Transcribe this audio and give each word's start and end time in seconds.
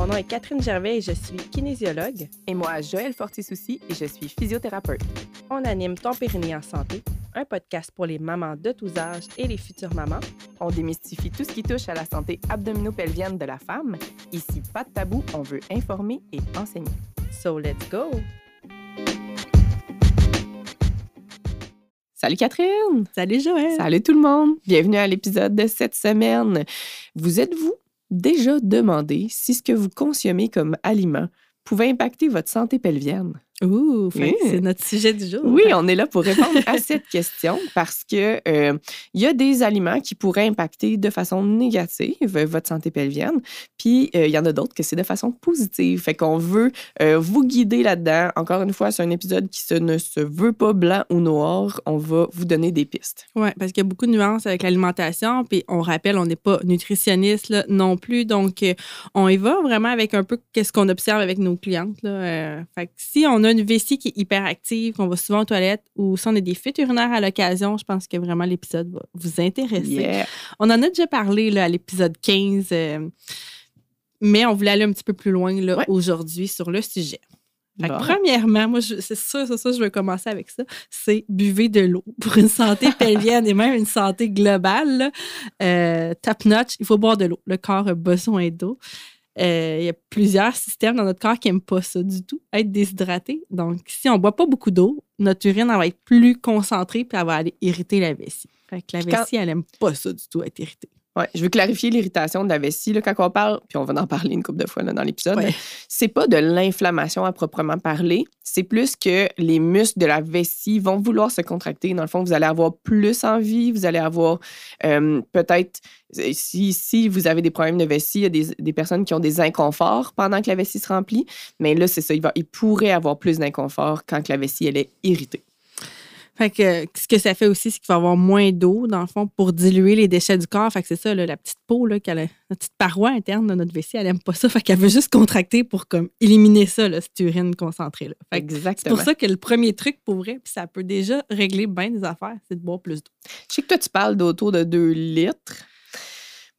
Mon 0.00 0.06
nom 0.06 0.16
est 0.16 0.24
Catherine 0.24 0.62
Gervais 0.62 0.96
et 0.96 1.00
je 1.02 1.12
suis 1.12 1.36
kinésiologue. 1.36 2.26
Et 2.46 2.54
moi, 2.54 2.80
Joël 2.80 3.12
Fortisouci 3.12 3.82
et 3.86 3.92
je 3.92 4.06
suis 4.06 4.30
physiothérapeute. 4.30 5.02
On 5.50 5.62
anime 5.62 5.94
Ton 5.94 6.14
Périnée 6.14 6.56
en 6.56 6.62
santé, 6.62 7.02
un 7.34 7.44
podcast 7.44 7.90
pour 7.94 8.06
les 8.06 8.18
mamans 8.18 8.56
de 8.56 8.72
tous 8.72 8.96
âges 8.96 9.26
et 9.36 9.46
les 9.46 9.58
futures 9.58 9.92
mamans. 9.92 10.20
On 10.58 10.70
démystifie 10.70 11.30
tout 11.30 11.44
ce 11.44 11.52
qui 11.52 11.62
touche 11.62 11.86
à 11.90 11.92
la 11.92 12.06
santé 12.06 12.40
abdominopelvienne 12.48 13.36
de 13.36 13.44
la 13.44 13.58
femme. 13.58 13.98
Ici, 14.32 14.62
pas 14.72 14.84
de 14.84 14.88
tabou, 14.88 15.22
on 15.34 15.42
veut 15.42 15.60
informer 15.70 16.22
et 16.32 16.40
enseigner. 16.56 16.88
So 17.30 17.58
let's 17.58 17.86
go! 17.90 18.10
Salut 22.14 22.36
Catherine! 22.36 23.04
Salut 23.14 23.40
Joël! 23.42 23.76
Salut 23.76 24.02
tout 24.02 24.14
le 24.14 24.20
monde! 24.20 24.56
Bienvenue 24.66 24.96
à 24.96 25.06
l'épisode 25.06 25.54
de 25.54 25.66
cette 25.66 25.94
semaine. 25.94 26.64
Vous 27.14 27.38
êtes-vous 27.38 27.74
déjà 28.10 28.58
demandé 28.60 29.26
si 29.30 29.54
ce 29.54 29.62
que 29.62 29.72
vous 29.72 29.88
consommez 29.90 30.48
comme 30.48 30.76
aliment 30.82 31.28
pouvait 31.64 31.90
impacter 31.90 32.28
votre 32.28 32.48
santé 32.50 32.78
pelvienne? 32.78 33.40
Ouh, 33.62 34.10
c'est 34.10 34.60
notre 34.62 34.82
sujet 34.82 35.12
du 35.12 35.26
jour. 35.26 35.42
Oui, 35.44 35.64
on 35.74 35.86
est 35.86 35.94
là 35.94 36.06
pour 36.06 36.22
répondre 36.22 36.60
à 36.66 36.78
cette 36.78 37.06
question 37.08 37.58
parce 37.74 38.04
que 38.10 38.40
euh, 38.48 38.78
il 39.12 39.20
y 39.20 39.26
a 39.26 39.34
des 39.34 39.62
aliments 39.62 40.00
qui 40.00 40.14
pourraient 40.14 40.46
impacter 40.46 40.96
de 40.96 41.10
façon 41.10 41.44
négative 41.44 42.16
votre 42.22 42.68
santé 42.68 42.90
pelvienne, 42.90 43.42
puis 43.76 44.10
euh, 44.16 44.26
il 44.26 44.32
y 44.32 44.38
en 44.38 44.46
a 44.46 44.52
d'autres 44.52 44.72
que 44.74 44.82
c'est 44.82 44.96
de 44.96 45.02
façon 45.02 45.30
positive. 45.30 46.00
Fait 46.00 46.14
qu'on 46.14 46.38
veut 46.38 46.72
euh, 47.02 47.18
vous 47.18 47.44
guider 47.44 47.82
là-dedans. 47.82 48.30
Encore 48.34 48.62
une 48.62 48.72
fois, 48.72 48.92
c'est 48.92 49.02
un 49.02 49.10
épisode 49.10 49.50
qui 49.50 49.60
se, 49.60 49.74
ne 49.74 49.98
se 49.98 50.20
veut 50.20 50.54
pas 50.54 50.72
blanc 50.72 51.04
ou 51.10 51.20
noir. 51.20 51.82
On 51.84 51.98
va 51.98 52.28
vous 52.32 52.46
donner 52.46 52.72
des 52.72 52.86
pistes. 52.86 53.26
Oui, 53.36 53.48
parce 53.58 53.72
qu'il 53.72 53.82
y 53.82 53.86
a 53.86 53.88
beaucoup 53.88 54.06
de 54.06 54.12
nuances 54.12 54.46
avec 54.46 54.62
l'alimentation. 54.62 55.44
Puis 55.44 55.64
on 55.68 55.82
rappelle, 55.82 56.16
on 56.16 56.24
n'est 56.24 56.34
pas 56.34 56.60
nutritionniste 56.64 57.50
là, 57.50 57.64
non 57.68 57.98
plus. 57.98 58.24
Donc, 58.24 58.64
on 59.14 59.28
y 59.28 59.36
va 59.36 59.60
vraiment 59.60 59.90
avec 59.90 60.14
un 60.14 60.24
peu 60.24 60.38
qu'est-ce 60.54 60.72
qu'on 60.72 60.88
observe 60.88 61.20
avec 61.20 61.36
nos 61.36 61.56
clientes. 61.56 61.98
Là. 62.02 62.64
fait 62.74 62.86
que 62.86 62.92
si 62.96 63.26
on 63.28 63.44
a 63.44 63.49
une 63.50 63.62
vessie 63.62 63.98
qui 63.98 64.08
est 64.08 64.16
hyper 64.16 64.44
active, 64.44 64.94
qu'on 64.94 65.06
va 65.06 65.16
souvent 65.16 65.40
aux 65.40 65.44
toilettes, 65.44 65.84
ou 65.96 66.16
si 66.16 66.28
on 66.28 66.36
a 66.36 66.40
des 66.40 66.54
fuites 66.54 66.78
urinaires 66.78 67.12
à 67.12 67.20
l'occasion, 67.20 67.76
je 67.76 67.84
pense 67.84 68.06
que 68.06 68.16
vraiment 68.16 68.44
l'épisode 68.44 68.92
va 68.92 69.02
vous 69.14 69.40
intéresser. 69.40 70.24
On 70.58 70.66
en 70.70 70.82
a 70.82 70.88
déjà 70.88 71.06
parlé 71.06 71.50
là, 71.50 71.64
à 71.64 71.68
l'épisode 71.68 72.16
15, 72.20 72.68
euh, 72.72 73.08
mais 74.20 74.46
on 74.46 74.54
voulait 74.54 74.70
aller 74.70 74.84
un 74.84 74.92
petit 74.92 75.04
peu 75.04 75.12
plus 75.12 75.30
loin 75.30 75.54
aujourd'hui 75.88 76.48
sur 76.48 76.70
le 76.70 76.82
sujet. 76.82 77.20
Premièrement, 77.78 78.68
moi, 78.68 78.80
c'est 78.82 79.00
ça, 79.14 79.46
c'est 79.46 79.56
ça, 79.56 79.72
je 79.72 79.78
veux 79.78 79.90
commencer 79.90 80.28
avec 80.28 80.50
ça. 80.50 80.64
C'est 80.90 81.24
buvez 81.28 81.68
de 81.68 81.80
l'eau 81.80 82.04
pour 82.20 82.36
une 82.36 82.48
santé 82.48 82.90
pelvienne 82.98 83.46
et 83.46 83.54
même 83.54 83.74
une 83.74 83.86
santé 83.86 84.28
globale. 84.28 85.10
Euh, 85.62 86.14
top 86.20 86.44
notch, 86.44 86.74
il 86.78 86.86
faut 86.86 86.98
boire 86.98 87.16
de 87.16 87.26
l'eau. 87.26 87.40
Le 87.46 87.56
corps 87.56 87.88
a 87.88 87.94
besoin 87.94 88.48
d'eau. 88.50 88.78
Euh, 89.38 89.76
il 89.80 89.84
y 89.84 89.88
a 89.88 89.94
plusieurs 90.10 90.56
systèmes 90.56 90.96
dans 90.96 91.04
notre 91.04 91.20
corps 91.20 91.38
qui 91.38 91.48
n'aiment 91.48 91.60
pas 91.60 91.82
ça 91.82 92.02
du 92.02 92.22
tout, 92.22 92.40
être 92.52 92.70
déshydraté. 92.70 93.44
Donc, 93.50 93.80
si 93.86 94.08
on 94.08 94.14
ne 94.14 94.18
boit 94.18 94.34
pas 94.34 94.46
beaucoup 94.46 94.70
d'eau, 94.70 95.04
notre 95.18 95.46
urine 95.48 95.68
va 95.68 95.86
être 95.86 96.02
plus 96.04 96.36
concentrée 96.36 97.04
puis 97.04 97.18
elle 97.18 97.26
va 97.26 97.36
aller 97.36 97.54
irriter 97.60 98.00
la 98.00 98.12
vessie. 98.12 98.48
Fait 98.68 98.82
que 98.82 98.96
la 98.96 99.02
vessie, 99.02 99.36
elle 99.36 99.46
n'aime 99.46 99.64
pas 99.78 99.94
ça 99.94 100.12
du 100.12 100.28
tout, 100.28 100.42
être 100.42 100.58
irritée. 100.58 100.90
Ouais, 101.16 101.28
je 101.34 101.42
veux 101.42 101.48
clarifier 101.48 101.90
l'irritation 101.90 102.44
de 102.44 102.48
la 102.48 102.58
vessie. 102.58 102.92
Là, 102.92 103.02
quand 103.02 103.14
on 103.18 103.30
parle, 103.30 103.60
puis 103.68 103.76
on 103.76 103.84
va 103.84 104.00
en 104.00 104.06
parler 104.06 104.32
une 104.32 104.44
couple 104.44 104.62
de 104.62 104.68
fois 104.68 104.84
là, 104.84 104.92
dans 104.92 105.02
l'épisode, 105.02 105.40
Ce 105.42 105.54
c'est 105.88 106.08
pas 106.08 106.28
de 106.28 106.36
l'inflammation 106.36 107.24
à 107.24 107.32
proprement 107.32 107.78
parler. 107.78 108.24
C'est 108.44 108.62
plus 108.62 108.94
que 108.94 109.28
les 109.36 109.58
muscles 109.58 109.98
de 109.98 110.06
la 110.06 110.20
vessie 110.20 110.78
vont 110.78 110.98
vouloir 110.98 111.32
se 111.32 111.40
contracter. 111.40 111.94
Dans 111.94 112.02
le 112.02 112.08
fond, 112.08 112.22
vous 112.22 112.32
allez 112.32 112.46
avoir 112.46 112.76
plus 112.76 113.24
envie, 113.24 113.72
vous 113.72 113.86
allez 113.86 113.98
avoir 113.98 114.38
euh, 114.84 115.20
peut-être, 115.32 115.80
si, 116.32 116.72
si 116.72 117.08
vous 117.08 117.26
avez 117.26 117.42
des 117.42 117.50
problèmes 117.50 117.78
de 117.78 117.84
vessie, 117.84 118.20
il 118.20 118.22
y 118.22 118.26
a 118.26 118.28
des, 118.28 118.54
des, 118.58 118.72
personnes 118.72 119.04
qui 119.04 119.12
ont 119.12 119.20
des 119.20 119.40
inconforts 119.40 120.12
pendant 120.12 120.40
que 120.40 120.48
la 120.48 120.54
vessie 120.54 120.78
se 120.78 120.88
remplit. 120.88 121.26
Mais 121.58 121.74
là, 121.74 121.88
c'est 121.88 122.02
ça, 122.02 122.14
il, 122.14 122.22
va, 122.22 122.30
il 122.36 122.44
pourrait 122.44 122.92
avoir 122.92 123.18
plus 123.18 123.38
d'inconfort 123.38 124.02
quand 124.06 124.28
la 124.28 124.36
vessie 124.36 124.66
elle 124.66 124.76
est 124.76 124.90
irritée. 125.02 125.42
Fait 126.40 126.48
que 126.48 126.86
ce 126.98 127.06
que 127.06 127.18
ça 127.18 127.34
fait 127.34 127.48
aussi, 127.48 127.70
c'est 127.70 127.80
qu'il 127.80 127.88
va 127.88 127.96
y 127.96 127.98
avoir 127.98 128.16
moins 128.16 128.50
d'eau, 128.50 128.86
dans 128.86 129.02
le 129.02 129.06
fond, 129.06 129.26
pour 129.26 129.52
diluer 129.52 129.94
les 129.94 130.08
déchets 130.08 130.38
du 130.38 130.46
corps. 130.46 130.72
Fait 130.72 130.80
que 130.80 130.88
c'est 130.88 130.96
ça, 130.96 131.14
la 131.14 131.36
petite 131.36 131.58
peau, 131.66 131.84
là, 131.84 131.98
la, 132.06 132.28
petite 132.48 132.72
paroi 132.78 133.10
interne 133.10 133.46
de 133.46 133.54
notre 133.54 133.74
vessie, 133.74 133.98
elle 133.98 134.04
n'aime 134.04 134.20
pas 134.20 134.32
ça. 134.32 134.48
Fait 134.48 134.62
qu'elle 134.62 134.78
veut 134.78 134.88
juste 134.88 135.12
contracter 135.12 135.64
pour 135.64 135.86
comme 135.86 136.08
éliminer 136.18 136.64
ça, 136.64 136.88
là, 136.88 137.02
cette 137.02 137.20
urine 137.20 137.54
concentrée. 137.54 138.08
Là. 138.08 138.14
Exactement. 138.32 138.74
C'est 138.82 138.88
pour 138.88 139.04
ça 139.04 139.14
que 139.14 139.26
le 139.26 139.36
premier 139.36 139.74
truc 139.74 139.98
pour 140.02 140.14
vrai, 140.14 140.40
puis 140.42 140.50
ça 140.50 140.66
peut 140.66 140.82
déjà 140.82 141.22
régler 141.28 141.66
bien 141.66 141.90
des 141.90 142.04
affaires, 142.04 142.38
c'est 142.48 142.54
de 142.54 142.64
boire 142.64 142.80
plus 142.80 143.02
d'eau. 143.02 143.10
Je 143.50 143.56
sais 143.56 143.60
que 143.60 143.66
toi, 143.66 143.76
tu 143.76 143.90
parles 143.90 144.16
d'autour 144.16 144.50
de 144.50 144.64
2 144.64 144.92
litres. 144.92 145.66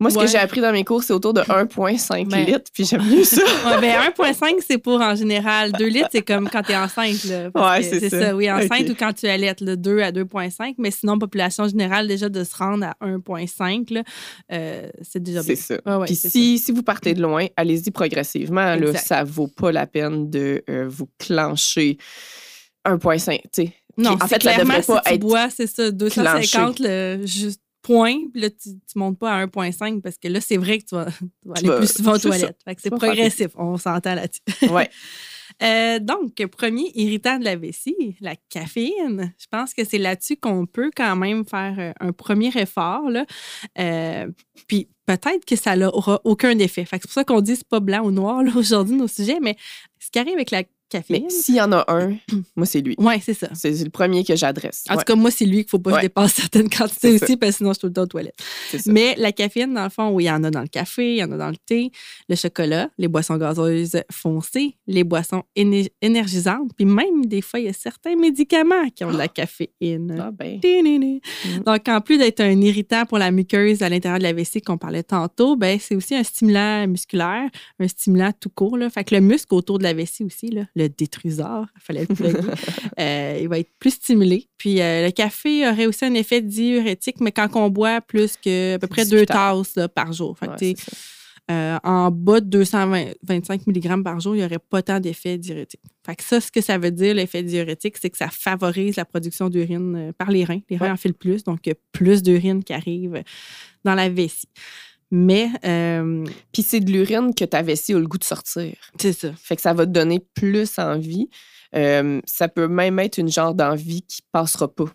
Moi, 0.01 0.09
ce 0.09 0.17
que 0.17 0.27
j'ai 0.27 0.39
appris 0.39 0.61
dans 0.61 0.71
mes 0.71 0.83
cours, 0.83 1.03
c'est 1.03 1.13
autour 1.13 1.31
de 1.33 1.41
1,5 1.41 2.27
ben, 2.27 2.43
litres, 2.43 2.71
puis 2.73 2.85
j'aime 2.85 3.05
mieux 3.07 3.23
ça. 3.23 3.41
ouais, 3.67 3.79
ben 3.79 4.11
1,5, 4.17 4.55
c'est 4.67 4.79
pour 4.79 4.99
en 4.99 5.13
général. 5.13 5.71
2 5.73 5.85
litres, 5.85 6.09
c'est 6.11 6.23
comme 6.23 6.49
quand 6.49 6.63
tu 6.63 6.71
es 6.71 6.75
enceinte. 6.75 7.23
Là, 7.25 7.49
ouais, 7.53 7.83
c'est 7.83 8.09
ça. 8.09 8.35
Oui, 8.35 8.51
enceinte 8.51 8.89
ou 8.89 8.95
quand 8.95 9.13
tu 9.13 9.27
allaites, 9.27 9.61
le 9.61 9.77
2 9.77 9.99
à 9.99 10.11
2,5. 10.11 10.73
Mais 10.79 10.89
sinon, 10.89 11.19
population 11.19 11.67
générale, 11.67 12.07
déjà 12.07 12.29
de 12.29 12.43
se 12.43 12.55
rendre 12.55 12.85
à 12.85 13.05
1,5, 13.05 14.03
euh, 14.51 14.89
c'est 15.03 15.21
déjà 15.21 15.43
bien. 15.43 15.55
C'est 15.55 15.77
ça. 15.85 15.99
puis 16.05 16.15
si, 16.15 16.57
si 16.57 16.71
vous 16.71 16.81
partez 16.81 17.13
de 17.13 17.21
loin, 17.21 17.45
allez-y 17.55 17.91
progressivement. 17.91 18.75
Là, 18.75 18.95
ça 18.95 19.23
vaut 19.23 19.47
pas 19.47 19.71
la 19.71 19.85
peine 19.85 20.31
de 20.31 20.63
euh, 20.67 20.87
vous 20.89 21.09
clencher 21.19 21.97
1,5. 22.87 23.71
Non, 23.97 24.17
en 24.19 24.27
fait, 24.27 24.39
clairement, 24.39 24.73
ça 24.73 24.79
devrait 24.79 25.01
pas 25.01 25.01
si 25.05 25.13
tu 25.13 25.19
bois, 25.19 25.49
c'est 25.49 25.67
ça, 25.67 25.91
250, 25.91 26.79
le, 26.79 27.21
juste 27.25 27.61
point, 27.81 28.15
puis 28.31 28.41
là, 28.41 28.49
tu 28.49 28.69
ne 28.69 28.99
montes 28.99 29.19
pas 29.19 29.33
à 29.33 29.45
1,5 29.45 30.01
parce 30.01 30.17
que 30.17 30.27
là, 30.27 30.39
c'est 30.41 30.57
vrai 30.57 30.79
que 30.79 30.85
tu 30.85 30.95
vas, 30.95 31.07
aller 31.55 31.77
plus 31.77 31.93
souvent 31.93 32.13
aux 32.13 32.19
toilettes. 32.19 32.57
c'est 32.77 32.89
progressif, 32.89 33.49
on 33.55 33.77
s'entend 33.77 34.15
là-dessus. 34.15 34.41
Ouais. 34.71 34.89
Euh, 35.61 35.99
donc, 35.99 36.33
premier 36.47 36.91
irritant 36.95 37.37
de 37.37 37.43
la 37.43 37.55
vessie, 37.55 38.15
la 38.21 38.35
caféine. 38.49 39.33
Je 39.37 39.47
pense 39.51 39.73
que 39.73 39.83
c'est 39.83 39.97
là-dessus 39.97 40.37
qu'on 40.37 40.65
peut 40.65 40.91
quand 40.95 41.15
même 41.15 41.45
faire 41.45 41.75
euh, 41.77 41.91
un 41.99 42.13
premier 42.13 42.51
effort. 42.55 43.09
Là. 43.09 43.25
Euh, 43.77 44.27
puis 44.67 44.87
peut-être 45.05 45.45
que 45.45 45.55
ça 45.55 45.75
n'aura 45.75 46.21
aucun 46.23 46.57
effet. 46.59 46.85
c'est 46.89 47.01
pour 47.01 47.11
ça 47.11 47.23
qu'on 47.23 47.41
dit 47.41 47.55
c'est 47.55 47.67
pas 47.67 47.79
blanc 47.79 48.05
ou 48.05 48.11
noir 48.11 48.43
aujourd'hui 48.55 48.95
nos 48.95 49.07
sujets, 49.07 49.39
mais 49.41 49.55
ce 49.99 50.09
qui 50.09 50.19
arrive 50.19 50.33
avec 50.33 50.51
la 50.51 50.63
mais 51.09 51.25
s'il 51.29 51.55
y 51.55 51.61
en 51.61 51.71
a 51.71 51.85
un, 51.87 52.17
moi, 52.55 52.65
c'est 52.65 52.81
lui. 52.81 52.95
Oui, 52.97 53.15
c'est 53.21 53.33
ça. 53.33 53.49
C'est 53.53 53.83
le 53.83 53.89
premier 53.89 54.23
que 54.23 54.35
j'adresse. 54.35 54.83
En 54.89 54.97
tout 54.97 55.03
cas, 55.03 55.15
moi, 55.15 55.31
c'est 55.31 55.45
lui 55.45 55.57
qu'il 55.57 55.65
ne 55.65 55.69
faut 55.69 55.79
pas 55.79 55.91
que 55.91 55.97
je 55.97 56.01
dépasse 56.01 56.33
certaines 56.33 56.69
quantités 56.77 57.11
aussi, 57.11 57.37
parce 57.37 57.53
que 57.53 57.57
sinon, 57.57 57.69
je 57.71 57.73
suis 57.75 57.81
tout 57.81 57.87
le 57.87 57.93
temps 57.93 58.03
aux 58.03 58.07
toilettes. 58.07 58.37
Mais 58.85 59.15
la 59.17 59.31
caféine, 59.31 59.73
dans 59.73 59.83
le 59.83 59.89
fond, 59.89 60.09
oui, 60.09 60.25
il 60.25 60.27
y 60.27 60.31
en 60.31 60.43
a 60.43 60.51
dans 60.51 60.61
le 60.61 60.67
café, 60.67 61.13
il 61.13 61.17
y 61.17 61.23
en 61.23 61.31
a 61.31 61.37
dans 61.37 61.49
le 61.49 61.57
thé, 61.57 61.91
le 62.29 62.35
chocolat, 62.35 62.89
les 62.97 63.07
boissons 63.07 63.37
gazeuses 63.37 64.01
foncées, 64.11 64.75
les 64.87 65.03
boissons 65.03 65.43
énergisantes, 65.55 66.71
puis 66.75 66.85
même, 66.85 67.25
des 67.25 67.41
fois, 67.41 67.59
il 67.59 67.65
y 67.65 67.69
a 67.69 67.73
certains 67.73 68.15
médicaments 68.15 68.89
qui 68.95 69.03
ont 69.03 69.11
de 69.11 69.17
la 69.17 69.27
caféine. 69.27 70.17
Ah 70.19 70.31
ben. 70.31 70.59
Mm. 70.63 71.19
Donc, 71.65 71.87
en 71.87 72.01
plus 72.01 72.17
d'être 72.17 72.41
un 72.41 72.61
irritant 72.61 73.05
pour 73.05 73.17
la 73.17 73.31
muqueuse 73.31 73.81
à 73.81 73.89
l'intérieur 73.89 74.19
de 74.19 74.23
la 74.23 74.33
vessie 74.33 74.61
qu'on 74.61 74.77
parlait 74.77 75.03
tantôt, 75.03 75.55
ben, 75.55 75.77
c'est 75.79 75.95
aussi 75.95 76.15
un 76.15 76.23
stimulant 76.23 76.87
musculaire, 76.87 77.49
un 77.79 77.87
stimulant 77.87 78.31
tout 78.39 78.49
court. 78.49 78.77
Là. 78.77 78.89
Fait 78.89 79.03
que 79.03 79.15
le 79.15 79.21
muscle 79.21 79.53
autour 79.53 79.77
de 79.77 79.83
la 79.83 79.93
vessie 79.93 80.23
aussi, 80.23 80.47
là, 80.47 80.63
le 80.75 80.80
détruseur, 80.89 81.67
il 81.75 81.81
fallait 81.83 82.05
le 82.09 82.39
euh, 82.99 83.39
il 83.41 83.47
va 83.47 83.59
être 83.59 83.71
plus 83.79 83.91
stimulé. 83.91 84.47
Puis 84.57 84.81
euh, 84.81 85.05
le 85.05 85.11
café 85.11 85.67
aurait 85.67 85.85
aussi 85.85 86.05
un 86.05 86.13
effet 86.13 86.41
diurétique, 86.41 87.19
mais 87.19 87.31
quand 87.31 87.49
on 87.55 87.69
boit 87.69 88.01
plus 88.01 88.37
que 88.37 88.75
à 88.75 88.79
peu 88.79 88.87
près 88.87 89.05
deux 89.05 89.25
tasses 89.25 89.77
par 89.95 90.13
jour. 90.13 90.37
Euh, 91.49 91.77
en 91.83 92.11
bas 92.11 92.39
de 92.39 92.45
225 92.45 93.67
mg 93.67 94.03
par 94.03 94.19
jour, 94.19 94.35
il 94.35 94.39
n'y 94.39 94.45
aurait 94.45 94.59
pas 94.59 94.81
tant 94.81 94.99
d'effet 94.99 95.37
diurétique. 95.37 95.81
Fait 96.05 96.15
que 96.15 96.23
ça, 96.23 96.39
ce 96.39 96.49
que 96.49 96.61
ça 96.61 96.77
veut 96.77 96.91
dire, 96.91 97.15
l'effet 97.15 97.43
diurétique, 97.43 97.97
c'est 97.99 98.09
que 98.09 98.17
ça 98.17 98.29
favorise 98.29 98.95
la 98.95 99.05
production 99.05 99.49
d'urine 99.49 100.13
par 100.17 100.31
les 100.31 100.45
reins. 100.45 100.61
Les 100.69 100.77
reins 100.77 100.93
en 100.93 100.97
filent 100.97 101.13
plus, 101.13 101.43
donc 101.43 101.59
il 101.65 101.69
y 101.69 101.71
a 101.73 101.75
plus 101.91 102.21
d'urine 102.23 102.63
qui 102.63 102.73
arrive 102.73 103.23
dans 103.83 103.95
la 103.95 104.07
vessie. 104.07 104.47
Mais. 105.11 105.49
Euh, 105.65 106.25
Puis 106.53 106.63
c'est 106.63 106.79
de 106.79 106.91
l'urine 106.91 107.35
que 107.35 107.45
ta 107.45 107.61
vessie 107.61 107.93
a 107.93 107.99
le 107.99 108.07
goût 108.07 108.17
de 108.17 108.23
sortir. 108.23 108.73
C'est 108.99 109.13
ça. 109.13 109.31
Fait 109.35 109.55
que 109.55 109.61
ça 109.61 109.73
va 109.73 109.85
te 109.85 109.91
donner 109.91 110.19
plus 110.33 110.79
envie. 110.79 111.29
Euh, 111.75 112.21
ça 112.25 112.47
peut 112.47 112.67
même 112.67 112.99
être 112.99 113.17
une 113.17 113.29
genre 113.29 113.53
d'envie 113.53 114.01
qui 114.01 114.21
passera 114.31 114.67
pas. 114.73 114.85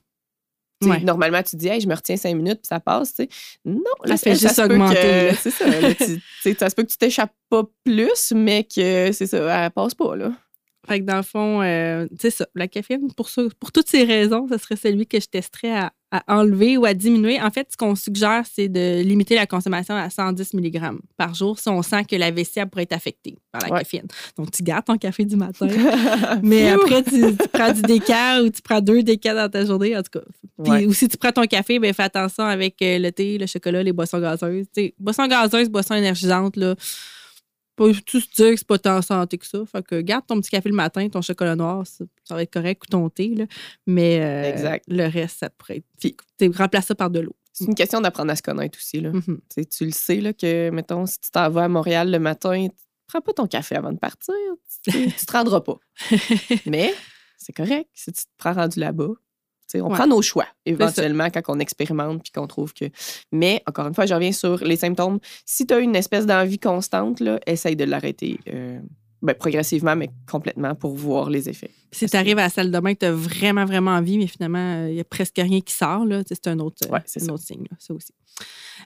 Normalement, 0.83 1.43
tu 1.43 1.57
dis, 1.57 1.69
hey, 1.69 1.81
je 1.81 1.89
me 1.89 1.95
retiens 1.95 2.17
cinq 2.17 2.35
minutes, 2.35 2.61
puis 2.61 2.69
ça 2.69 2.81
passe. 2.81 3.15
Non, 3.65 3.81
ça 4.05 4.17
fait 4.19 4.37
juste 4.37 4.59
augmenter. 4.59 5.33
C'est 5.41 5.51
ça. 5.51 5.65
ça 6.59 6.71
se 6.71 6.75
peut 6.75 6.83
que 6.83 6.91
tu 6.91 6.99
t'échappes 6.99 7.35
pas 7.49 7.65
plus, 7.83 8.33
mais 8.35 8.65
que 8.65 9.11
c'est 9.13 9.27
ça, 9.27 9.65
elle 9.65 9.71
passe 9.71 9.95
pas. 9.95 10.17
Là. 10.17 10.33
Fait 10.87 11.01
que 11.01 11.05
dans 11.05 11.17
le 11.17 11.23
fond, 11.23 11.63
euh, 11.63 12.07
c'est 12.19 12.31
ça. 12.31 12.47
La 12.55 12.69
caféine, 12.69 13.13
pour, 13.17 13.29
ça, 13.29 13.43
pour 13.59 13.73
toutes 13.73 13.89
ces 13.89 14.05
raisons, 14.05 14.47
ce 14.51 14.59
serait 14.59 14.77
celui 14.77 15.07
que 15.07 15.19
je 15.19 15.27
testerais 15.27 15.77
à, 15.77 15.93
enlever 16.29 16.77
ou 16.79 16.87
à 16.87 16.95
diminuer. 16.95 17.43
En 17.43 17.51
fait, 17.51 17.69
ce 17.71 17.77
qu'on 17.77 17.95
suggère, 17.95 18.45
c'est 18.51 18.69
de 18.69 19.03
limiter 19.03 19.35
la 19.35 19.47
consommation 19.47 19.95
à 19.95 20.09
110 20.09 20.55
mg 20.55 20.99
par 21.17 21.35
jour 21.35 21.59
si 21.59 21.69
on 21.69 21.83
sent 21.83 22.05
que 22.05 22.17
la 22.17 22.31
vessie 22.31 22.61
pourrait 22.71 22.85
être 22.85 22.95
affectée 22.95 23.37
par 23.53 23.69
la 23.69 23.79
caféine. 23.81 24.07
Donc, 24.39 24.51
tu 24.51 24.63
gardes 24.63 24.85
ton 24.85 24.97
café 24.97 25.25
du 25.25 25.37
matin, 25.37 25.67
mais 26.43 26.71
après, 26.71 27.03
tu, 27.03 27.35
prends 27.53 27.73
du 27.73 27.83
déca 27.83 28.43
ou 28.43 28.49
tu 28.49 28.63
prends 28.63 28.81
deux 28.81 29.03
déca 29.03 29.35
dans 29.35 29.51
ta 29.51 29.67
journée, 29.67 29.97
en 29.97 30.03
tout 30.03 30.19
cas. 30.21 30.25
Puis, 30.65 30.87
Ou 30.87 30.95
si 30.95 31.09
tu 31.09 31.19
prends 31.19 31.33
ton 31.33 31.45
café, 31.45 31.79
ben, 31.79 31.93
fais 31.93 32.05
attention 32.05 32.45
avec 32.45 32.81
euh, 32.81 32.99
le 32.99 33.11
thé, 33.11 33.37
le 33.37 33.47
chocolat, 33.47 33.83
les 33.83 33.93
boissons 33.93 34.21
gazeuses. 34.21 34.67
T'sais, 34.73 34.95
boissons 34.99 35.27
gazeuses, 35.27 35.69
boissons 35.69 35.97
énergisantes, 35.97 36.57
là 36.57 36.77
pas 37.77 37.91
tous 38.07 38.31
dire 38.31 38.51
que 38.51 38.57
c'est 38.57 38.67
pas 38.67 38.79
tant 38.79 39.03
santé 39.03 39.39
que 39.39 39.47
ça. 39.47 39.65
Fait 39.67 39.85
que 39.85 40.01
garde 40.01 40.27
ton 40.27 40.41
petit 40.41 40.51
café 40.51 40.69
le 40.69 40.75
matin, 40.75 41.09
ton 41.09 41.23
chocolat 41.23 41.57
noir, 41.57 41.87
ça, 41.87 42.05
ça 42.25 42.35
va 42.35 42.43
être 42.43 42.53
correct, 42.53 42.83
ou 42.85 42.87
ton 42.91 43.09
thé, 43.11 43.35
là. 43.35 43.45
Mais 43.87 44.21
euh, 44.21 44.51
Exact. 44.51 44.85
le 44.89 45.07
reste, 45.07 45.39
ça 45.41 45.51
pourrait 45.51 45.83
être. 46.03 46.57
Remplace 46.57 46.87
ça 46.87 46.95
par 46.95 47.11
de 47.11 47.21
l'eau. 47.21 47.37
C'est 47.53 47.65
une 47.65 47.75
question 47.75 48.01
d'apprendre 48.01 48.31
à 48.33 48.37
se 48.37 48.43
connaître 48.43 48.79
aussi. 48.79 49.01
Là. 49.01 49.13
Mhm. 49.13 49.41
Tu 49.71 49.85
le 49.87 49.91
sais 49.91 50.21
là, 50.21 50.33
que, 50.35 50.69
mettons, 50.71 51.07
si 51.07 51.19
tu 51.21 51.31
t'en 51.31 51.49
vas 51.49 51.65
à 51.65 51.69
Montréal 51.69 52.11
le 52.11 52.19
matin, 52.19 52.67
prends 53.07 53.23
pas 53.23 53.33
ton 53.33 53.47
café 53.47 53.77
avant 53.77 53.93
de 53.93 53.99
partir. 53.99 54.35
Tu 54.83 54.91
te 55.27 55.33
rendras 55.33 55.61
pas. 55.63 55.79
Mais 56.67 56.93
c'est 57.39 57.55
correct 57.55 57.89
si 57.95 58.13
tu 58.13 58.25
te 58.25 58.31
prends 58.37 58.53
rendu 58.53 58.81
là-bas. 58.81 59.09
On 59.75 59.89
Ouais. 59.91 59.95
prend 59.95 60.07
nos 60.07 60.23
choix 60.23 60.47
éventuellement 60.65 61.29
quand 61.31 61.43
on 61.49 61.59
expérimente 61.59 62.23
puis 62.23 62.33
qu'on 62.33 62.47
trouve 62.47 62.73
que. 62.73 62.87
Mais 63.33 63.63
encore 63.67 63.87
une 63.87 63.95
fois, 63.95 64.07
je 64.07 64.15
reviens 64.15 64.33
sur 64.33 64.59
les 64.65 64.77
symptômes. 64.77 65.19
Si 65.45 65.67
tu 65.67 65.75
as 65.75 65.79
une 65.81 65.97
espèce 65.97 66.25
d'envie 66.27 66.59
constante, 66.59 67.21
là, 67.21 67.39
essaye 67.47 67.77
de 67.77 67.85
l'arrêter 67.85 68.39
euh, 68.49 68.79
ben, 69.23 69.35
progressivement, 69.35 69.97
mais 69.97 70.11
complètement 70.31 70.75
pour 70.75 70.95
voir 70.95 71.31
les 71.31 71.49
effets. 71.49 71.71
Si 71.91 72.07
tu 72.07 72.17
arrives 72.17 72.39
à 72.39 72.43
la 72.43 72.51
salle 72.51 72.71
de 72.71 72.79
bain 72.79 72.93
que 72.95 73.01
tu 73.01 73.07
as 73.07 73.13
vraiment, 73.13 73.65
vraiment 73.65 73.93
envie, 73.93 74.19
mais 74.19 74.27
finalement, 74.27 74.87
il 74.87 74.95
n'y 74.95 75.01
a 75.01 75.05
presque 75.05 75.37
rien 75.39 75.61
qui 75.61 75.75
sort, 75.75 76.05
c'est 76.27 76.47
un 76.49 76.59
autre, 76.59 76.77
euh, 76.87 76.93
Ouais, 76.93 77.01
un 77.21 77.29
autre 77.31 77.43
signe, 77.43 77.65
là, 77.71 77.77
ça 77.79 77.95
aussi. 77.95 78.13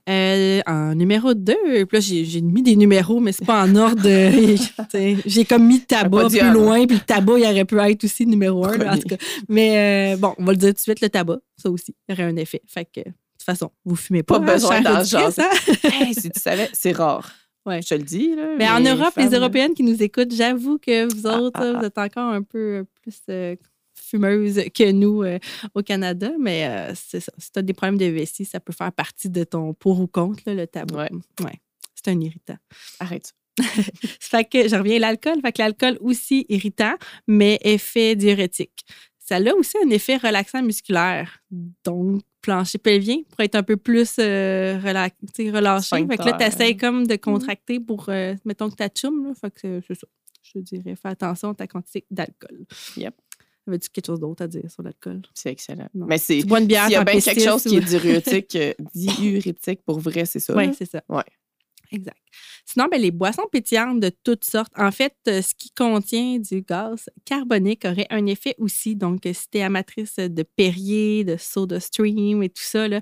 Euh, 0.08 0.60
en 0.66 0.94
numéro 0.94 1.34
2, 1.34 1.84
puis 1.86 1.98
là, 1.98 2.00
j'ai 2.00 2.40
mis 2.40 2.62
des 2.62 2.76
numéros, 2.76 3.18
mais 3.18 3.32
c'est 3.32 3.44
pas 3.44 3.64
en 3.64 3.74
ordre. 3.74 4.08
j'ai 5.26 5.44
comme 5.44 5.66
mis 5.66 5.80
tabac 5.80 6.22
pas 6.22 6.28
dit 6.28 6.38
plus 6.38 6.52
loin, 6.52 6.86
puis 6.86 6.96
le 6.96 7.02
tabac, 7.02 7.38
il 7.38 7.44
aurait 7.44 7.64
pu 7.64 7.78
être 7.80 8.04
aussi 8.04 8.24
numéro 8.26 8.64
1. 8.64 8.92
en 8.92 8.96
tout 8.96 9.08
cas. 9.08 9.16
Mais 9.48 10.14
euh, 10.14 10.16
bon, 10.16 10.34
on 10.38 10.44
va 10.44 10.52
le 10.52 10.58
dire 10.58 10.68
tout 10.68 10.74
de 10.74 10.78
suite, 10.78 11.00
le 11.00 11.08
tabac, 11.08 11.38
ça 11.56 11.70
aussi, 11.70 11.96
il 12.08 12.12
y 12.12 12.14
aurait 12.14 12.30
un 12.30 12.36
effet. 12.36 12.62
Fait 12.66 12.84
que, 12.84 13.00
de 13.00 13.04
toute 13.04 13.44
façon, 13.44 13.70
vous 13.84 13.96
fumez 13.96 14.22
pas. 14.22 14.38
Pas 14.38 14.52
hein, 14.52 14.54
besoin 14.54 15.02
jaser. 15.02 15.42
hein? 15.42 15.50
Hey, 15.82 16.14
si 16.14 16.30
tu 16.30 16.40
savais, 16.40 16.70
c'est 16.72 16.92
rare. 16.92 17.28
Ouais. 17.66 17.82
Je 17.82 17.88
te 17.88 17.94
le 17.94 18.02
dis. 18.02 18.34
Là, 18.34 18.54
Mais 18.58 18.68
en 18.68 18.80
Europe, 18.80 19.14
les 19.16 19.24
femmes, 19.24 19.34
Européennes 19.34 19.74
qui 19.74 19.82
nous 19.82 20.02
écoutent, 20.02 20.34
j'avoue 20.34 20.78
que 20.78 21.12
vous 21.12 21.26
Ah, 21.26 21.40
autres, 21.40 21.60
ah, 21.60 21.72
vous 21.78 21.84
êtes 21.84 21.98
encore 21.98 22.32
un 22.32 22.42
peu 22.42 22.84
plus 23.02 23.20
euh, 23.28 23.54
fumeuses 23.94 24.62
que 24.74 24.90
nous 24.90 25.22
euh, 25.22 25.38
au 25.74 25.82
Canada. 25.82 26.30
Mais 26.38 26.66
euh, 26.66 26.92
c'est 26.94 27.20
ça. 27.20 27.32
Si 27.38 27.52
tu 27.52 27.58
as 27.58 27.62
des 27.62 27.74
problèmes 27.74 27.98
de 27.98 28.06
vessie, 28.06 28.44
ça 28.44 28.60
peut 28.60 28.72
faire 28.72 28.92
partie 28.92 29.28
de 29.28 29.44
ton 29.44 29.74
pour 29.74 30.00
ou 30.00 30.06
contre, 30.06 30.42
là, 30.46 30.54
le 30.54 30.66
tabac. 30.66 30.96
Ouais. 30.96 31.10
Ouais. 31.44 31.60
C'est 31.94 32.10
un 32.10 32.20
irritant. 32.20 32.56
Arrête 32.98 33.26
ça. 33.26 33.32
Fait 34.20 34.44
que 34.44 34.68
je 34.68 34.76
reviens 34.76 34.96
à 34.96 35.00
l'alcool. 35.00 35.40
Fait 35.42 35.52
que 35.52 35.60
l'alcool 35.60 35.98
aussi 36.00 36.46
irritant, 36.48 36.94
mais 37.26 37.58
effet 37.62 38.16
diurétique. 38.16 38.84
Ça 39.30 39.36
a 39.36 39.54
aussi 39.54 39.76
un 39.84 39.90
effet 39.90 40.16
relaxant 40.16 40.60
musculaire. 40.62 41.38
Donc, 41.84 42.22
plancher 42.42 42.78
pelvien 42.78 43.18
pour 43.28 43.40
être 43.40 43.54
un 43.54 43.62
peu 43.62 43.76
plus 43.76 44.16
euh, 44.18 44.76
relâché. 44.82 45.96
Fait 46.06 46.16
que 46.16 46.22
là, 46.24 46.32
tu 46.32 46.44
essaies 46.44 46.76
comme 46.76 47.06
de 47.06 47.14
contracter 47.16 47.78
pour, 47.78 48.08
euh, 48.08 48.34
mettons 48.44 48.68
que 48.70 48.74
tu 48.76 49.00
chum. 49.00 49.26
Là. 49.26 49.32
Fait 49.40 49.50
que 49.52 49.80
c'est- 49.86 49.94
ça. 49.94 50.06
Je 50.42 50.52
te 50.54 50.58
dirais, 50.58 50.96
fais 50.96 51.08
attention 51.08 51.50
à 51.50 51.54
ta 51.54 51.66
quantité 51.68 52.04
d'alcool. 52.10 52.64
Yep. 52.96 53.14
Avais-tu 53.68 53.88
quelque 53.90 54.06
chose 54.06 54.18
d'autre 54.18 54.42
à 54.42 54.48
dire 54.48 54.68
sur 54.68 54.82
l'alcool? 54.82 55.20
C'est 55.34 55.50
excellent. 55.52 55.88
Non. 55.94 56.06
Mais 56.06 56.18
c'est. 56.18 56.38
Tu 56.40 56.46
bois 56.46 56.58
une 56.60 56.66
bière, 56.66 56.84
S'il 56.86 56.92
y 56.92 56.96
a 56.96 57.04
bien 57.04 57.20
quelque 57.20 57.44
chose 57.44 57.62
qui 57.62 57.76
est 57.76 57.80
diurétique, 57.80 58.56
euh, 58.56 58.72
diurétique 58.94 59.82
pour 59.84 60.00
vrai, 60.00 60.24
c'est 60.24 60.40
ça. 60.40 60.56
Oui, 60.56 60.72
c'est 60.76 60.86
ça. 60.90 61.02
Ouais. 61.08 61.22
Exact. 61.92 62.16
Sinon, 62.64 62.86
ben, 62.88 63.00
les 63.00 63.10
boissons 63.10 63.46
pétillantes 63.50 63.98
de 63.98 64.10
toutes 64.22 64.44
sortes, 64.44 64.72
en 64.76 64.92
fait, 64.92 65.14
euh, 65.26 65.42
ce 65.42 65.54
qui 65.54 65.70
contient 65.70 66.38
du 66.38 66.62
gaz 66.62 67.10
carbonique 67.24 67.84
aurait 67.84 68.06
un 68.10 68.26
effet 68.26 68.54
aussi. 68.58 68.94
Donc, 68.94 69.26
euh, 69.26 69.32
si 69.32 69.50
tu 69.50 69.58
es 69.58 69.62
amatrice 69.62 70.16
de 70.16 70.42
Perrier, 70.44 71.24
de 71.24 71.36
Soda 71.36 71.80
Stream 71.80 72.44
et 72.44 72.48
tout 72.48 72.62
ça, 72.62 72.86
là, 72.86 73.00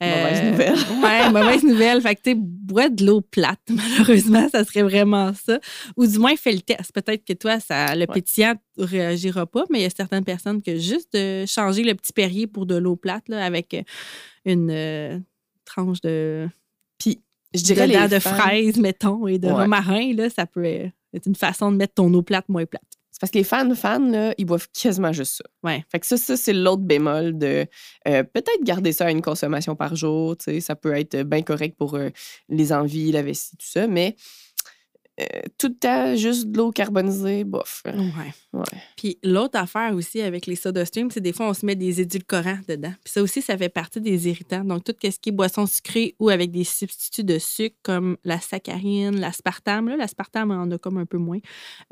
Mauvaise 0.00 0.40
euh, 0.40 0.50
nouvelle. 0.50 0.74
ouais, 1.02 1.30
mauvaise 1.30 1.64
nouvelle. 1.64 2.00
Fait 2.00 2.14
que, 2.14 2.22
tu 2.22 2.34
bois 2.36 2.88
de 2.88 3.04
l'eau 3.04 3.20
plate. 3.20 3.60
Malheureusement, 3.68 4.48
ça 4.48 4.64
serait 4.64 4.82
vraiment 4.82 5.32
ça. 5.34 5.58
Ou 5.96 6.06
du 6.06 6.18
moins, 6.18 6.36
fais 6.36 6.52
le 6.52 6.60
test. 6.60 6.92
Peut-être 6.92 7.24
que 7.24 7.32
toi, 7.32 7.58
ça, 7.58 7.96
le 7.96 8.06
pétillant 8.06 8.54
ne 8.76 8.84
réagira 8.84 9.46
pas, 9.46 9.64
mais 9.70 9.80
il 9.80 9.82
y 9.82 9.86
a 9.86 9.90
certaines 9.90 10.24
personnes 10.24 10.62
que 10.62 10.76
juste 10.76 11.14
de 11.14 11.46
changer 11.46 11.82
le 11.82 11.94
petit 11.94 12.12
Perrier 12.12 12.46
pour 12.46 12.66
de 12.66 12.76
l'eau 12.76 12.94
plate, 12.94 13.28
là, 13.28 13.44
avec 13.44 13.74
une 14.44 14.70
euh, 14.70 15.18
tranche 15.64 16.00
de 16.00 16.48
Je 17.54 17.62
dirais 17.62 18.08
de 18.08 18.18
fans- 18.18 18.34
fraises, 18.34 18.76
mettons, 18.78 19.26
et 19.26 19.38
de 19.38 19.46
Ouais. 19.48 19.52
romarin, 19.54 20.12
là, 20.14 20.28
ça 20.30 20.46
peut 20.46 20.64
être 20.64 20.92
une 21.26 21.34
façon 21.34 21.72
de 21.72 21.76
mettre 21.76 21.94
ton 21.94 22.12
eau 22.14 22.22
plate 22.22 22.48
moins 22.48 22.66
plate. 22.66 22.82
C'est 23.10 23.20
parce 23.20 23.30
que 23.32 23.38
les 23.38 23.44
fans, 23.44 23.74
fans, 23.74 23.98
là, 24.10 24.32
ils 24.38 24.44
boivent 24.44 24.68
quasiment 24.70 25.12
juste 25.12 25.38
ça. 25.38 25.44
Ouais. 25.64 25.84
Fait 25.90 25.98
que 25.98 26.06
ça, 26.06 26.16
ça 26.16 26.36
c'est 26.36 26.52
l'autre 26.52 26.82
bémol 26.82 27.36
de 27.36 27.66
euh, 28.06 28.22
peut-être 28.22 28.62
garder 28.62 28.92
ça 28.92 29.06
à 29.06 29.10
une 29.10 29.22
consommation 29.22 29.74
par 29.74 29.96
jour. 29.96 30.36
tu 30.36 30.44
sais, 30.44 30.60
Ça 30.60 30.76
peut 30.76 30.94
être 30.94 31.22
bien 31.24 31.42
correct 31.42 31.76
pour 31.76 31.94
euh, 31.96 32.10
les 32.48 32.72
envies, 32.72 33.10
la 33.10 33.22
vessie, 33.22 33.56
tout 33.56 33.66
ça. 33.66 33.88
Mais 33.88 34.14
euh, 35.20 35.24
tout 35.58 35.68
le 35.68 35.74
temps, 35.74 36.16
juste 36.16 36.48
de 36.48 36.58
l'eau 36.58 36.70
carbonisée, 36.70 37.44
bof. 37.44 37.82
Ouais. 37.84 37.92
Ouais. 38.52 38.64
Puis 38.96 39.18
l'autre 39.22 39.58
affaire 39.58 39.94
aussi 39.94 40.20
avec 40.20 40.46
les 40.46 40.56
soda 40.56 40.84
stream, 40.84 41.10
c'est 41.10 41.20
des 41.20 41.32
fois 41.32 41.48
on 41.48 41.54
se 41.54 41.66
met 41.66 41.74
des 41.74 42.00
édulcorants 42.00 42.60
dedans. 42.68 42.92
Puis 43.04 43.12
ça 43.12 43.22
aussi, 43.22 43.42
ça 43.42 43.58
fait 43.58 43.68
partie 43.68 44.00
des 44.00 44.28
irritants. 44.28 44.64
Donc 44.64 44.84
tout 44.84 44.94
ce 45.02 45.18
qui 45.18 45.28
est 45.30 45.32
boisson 45.32 45.66
sucrée 45.66 46.14
ou 46.18 46.28
avec 46.28 46.50
des 46.50 46.64
substituts 46.64 47.24
de 47.24 47.38
sucre 47.38 47.76
comme 47.82 48.16
la 48.24 48.40
saccharine, 48.40 49.18
l'aspartame. 49.18 49.88
Là, 49.88 49.96
l'aspartame 49.96 50.50
en 50.50 50.70
a 50.70 50.78
comme 50.78 50.98
un 50.98 51.06
peu 51.06 51.18
moins. 51.18 51.38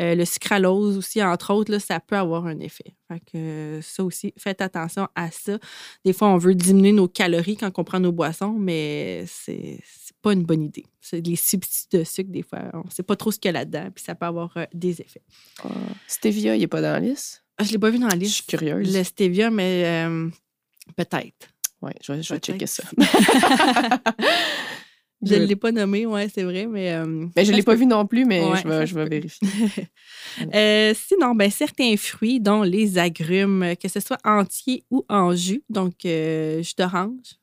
Euh, 0.00 0.14
le 0.14 0.24
sucralose 0.24 0.96
aussi, 0.96 1.22
entre 1.22 1.52
autres, 1.52 1.72
là, 1.72 1.80
ça 1.80 2.00
peut 2.00 2.16
avoir 2.16 2.46
un 2.46 2.58
effet. 2.60 2.94
Fait 3.08 3.20
que 3.20 3.36
euh, 3.36 3.82
ça 3.82 4.04
aussi, 4.04 4.32
faites 4.38 4.60
attention 4.60 5.08
à 5.14 5.30
ça. 5.30 5.58
Des 6.04 6.12
fois, 6.12 6.28
on 6.28 6.38
veut 6.38 6.54
diminuer 6.54 6.92
nos 6.92 7.08
calories 7.08 7.56
quand 7.56 7.70
on 7.78 7.84
prend 7.84 8.00
nos 8.00 8.12
boissons, 8.12 8.52
mais 8.52 9.24
c'est 9.26 9.80
pas 10.26 10.32
une 10.32 10.44
bonne 10.44 10.62
idée. 10.62 10.84
C'est 11.00 11.24
les 11.24 11.36
substituts 11.36 11.98
de 11.98 12.02
sucre, 12.04 12.30
des 12.32 12.42
fois, 12.42 12.62
on 12.74 12.90
sait 12.90 13.04
pas 13.04 13.14
trop 13.14 13.30
ce 13.30 13.38
qu'il 13.38 13.48
y 13.48 13.50
a 13.50 13.52
là-dedans, 13.52 13.90
puis 13.94 14.02
ça 14.02 14.16
peut 14.16 14.26
avoir 14.26 14.50
euh, 14.56 14.64
des 14.74 15.00
effets. 15.00 15.22
Ah. 15.62 15.68
Stevia, 16.08 16.56
il 16.56 16.60
n'est 16.60 16.66
pas 16.66 16.82
dans 16.82 16.90
la 16.92 16.98
liste? 17.00 17.44
Ah, 17.58 17.62
je 17.64 17.70
l'ai 17.70 17.78
pas 17.78 17.90
vu 17.90 17.98
dans 18.00 18.08
la 18.08 18.14
Je 18.14 18.20
liste. 18.20 18.34
suis 18.34 18.44
curieuse. 18.46 18.92
Le 18.96 19.04
stevia, 19.04 19.50
mais 19.50 19.84
euh, 19.86 20.28
peut-être. 20.96 21.48
Ouais, 21.80 21.92
je 22.02 22.12
vais, 22.12 22.22
je 22.24 22.34
vais 22.34 22.40
checker 22.40 22.66
ça. 22.66 22.82
Je 25.22 25.34
ne 25.34 25.46
l'ai 25.46 25.56
pas 25.56 25.72
nommé, 25.72 26.04
ouais, 26.04 26.28
c'est 26.28 26.42
vrai, 26.42 26.66
mais. 26.66 26.92
euh, 26.92 27.26
Mais 27.34 27.44
je 27.46 27.50
ne 27.50 27.56
l'ai 27.56 27.62
pas 27.62 27.74
vu 27.74 27.86
non 27.86 28.06
plus, 28.06 28.26
mais 28.26 28.44
Ouais, 28.44 28.60
je 28.62 28.68
vais, 28.68 28.86
je 28.86 28.94
vais 28.94 29.06
vérifier. 29.08 29.48
Euh, 30.54 30.92
sinon, 30.94 31.34
ben, 31.34 31.50
certains 31.50 31.96
fruits, 31.96 32.38
dont 32.40 32.62
les 32.62 32.98
agrumes, 32.98 33.74
que 33.80 33.88
ce 33.88 34.00
soit 34.00 34.18
entiers 34.24 34.84
ou 34.90 35.06
en 35.08 35.34
jus, 35.34 35.62
donc 35.70 35.94
jus 36.02 36.74
d'orange, 36.76 37.38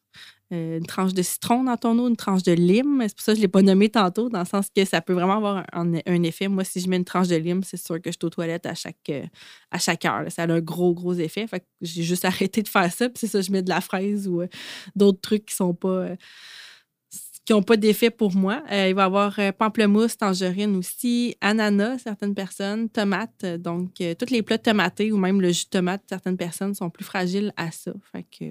euh, 0.53 0.77
une 0.77 0.85
tranche 0.85 1.13
de 1.13 1.21
citron 1.23 1.63
dans 1.63 1.77
ton 1.77 1.97
eau, 1.97 2.07
une 2.07 2.15
tranche 2.15 2.43
de 2.43 2.51
lime. 2.51 3.03
C'est 3.07 3.15
pour 3.15 3.23
ça 3.23 3.31
que 3.31 3.37
je 3.37 3.39
ne 3.39 3.45
l'ai 3.45 3.51
pas 3.51 3.63
nommé 3.63 3.89
tantôt, 3.89 4.29
dans 4.29 4.39
le 4.39 4.45
sens 4.45 4.67
que 4.75 4.85
ça 4.85 5.01
peut 5.01 5.13
vraiment 5.13 5.37
avoir 5.37 5.65
un, 5.73 6.23
effet. 6.23 6.47
Moi, 6.47 6.63
si 6.63 6.79
je 6.79 6.87
mets 6.87 6.97
une 6.97 7.05
tranche 7.05 7.27
de 7.27 7.35
lime, 7.35 7.63
c'est 7.63 7.77
sûr 7.77 7.99
que 7.99 8.11
je 8.11 8.17
suis 8.19 8.25
aux 8.25 8.29
toilettes 8.29 8.65
à 8.67 8.75
chaque, 8.75 8.97
euh, 9.09 9.25
à 9.71 9.79
chaque 9.79 10.05
heure. 10.05 10.23
Ça 10.29 10.43
a 10.43 10.51
un 10.51 10.59
gros, 10.59 10.93
gros 10.93 11.13
effet. 11.13 11.47
Fait 11.47 11.61
que 11.61 11.65
j'ai 11.81 12.03
juste 12.03 12.25
arrêté 12.25 12.61
de 12.61 12.67
faire 12.67 12.91
ça. 12.91 13.09
Puis 13.09 13.21
c'est 13.21 13.27
ça, 13.27 13.41
je 13.41 13.51
mets 13.51 13.63
de 13.63 13.69
la 13.69 13.81
fraise 13.81 14.27
ou 14.27 14.41
euh, 14.41 14.47
d'autres 14.95 15.21
trucs 15.21 15.47
qui 15.47 15.55
sont 15.55 15.73
pas. 15.73 16.09
qui 17.45 17.53
n'ont 17.53 17.63
pas 17.63 17.77
d'effet 17.77 18.11
pour 18.11 18.35
moi. 18.35 18.61
Il 18.69 18.93
va 18.93 19.01
y 19.03 19.05
avoir 19.05 19.39
pamplemousse, 19.57 20.17
tangerine 20.17 20.75
aussi, 20.75 21.35
ananas, 21.41 21.99
certaines 21.99 22.35
personnes, 22.35 22.89
tomates. 22.89 23.45
Donc, 23.57 23.95
tous 23.95 24.29
les 24.29 24.43
plats 24.43 24.59
tomatés 24.59 25.11
ou 25.11 25.17
même 25.17 25.41
le 25.41 25.51
jus 25.51 25.65
de 25.65 25.69
tomate, 25.69 26.03
certaines 26.07 26.37
personnes 26.37 26.75
sont 26.75 26.91
plus 26.91 27.05
fragiles 27.05 27.53
à 27.57 27.71
ça. 27.71 27.91
Fait 28.11 28.23
que, 28.23 28.45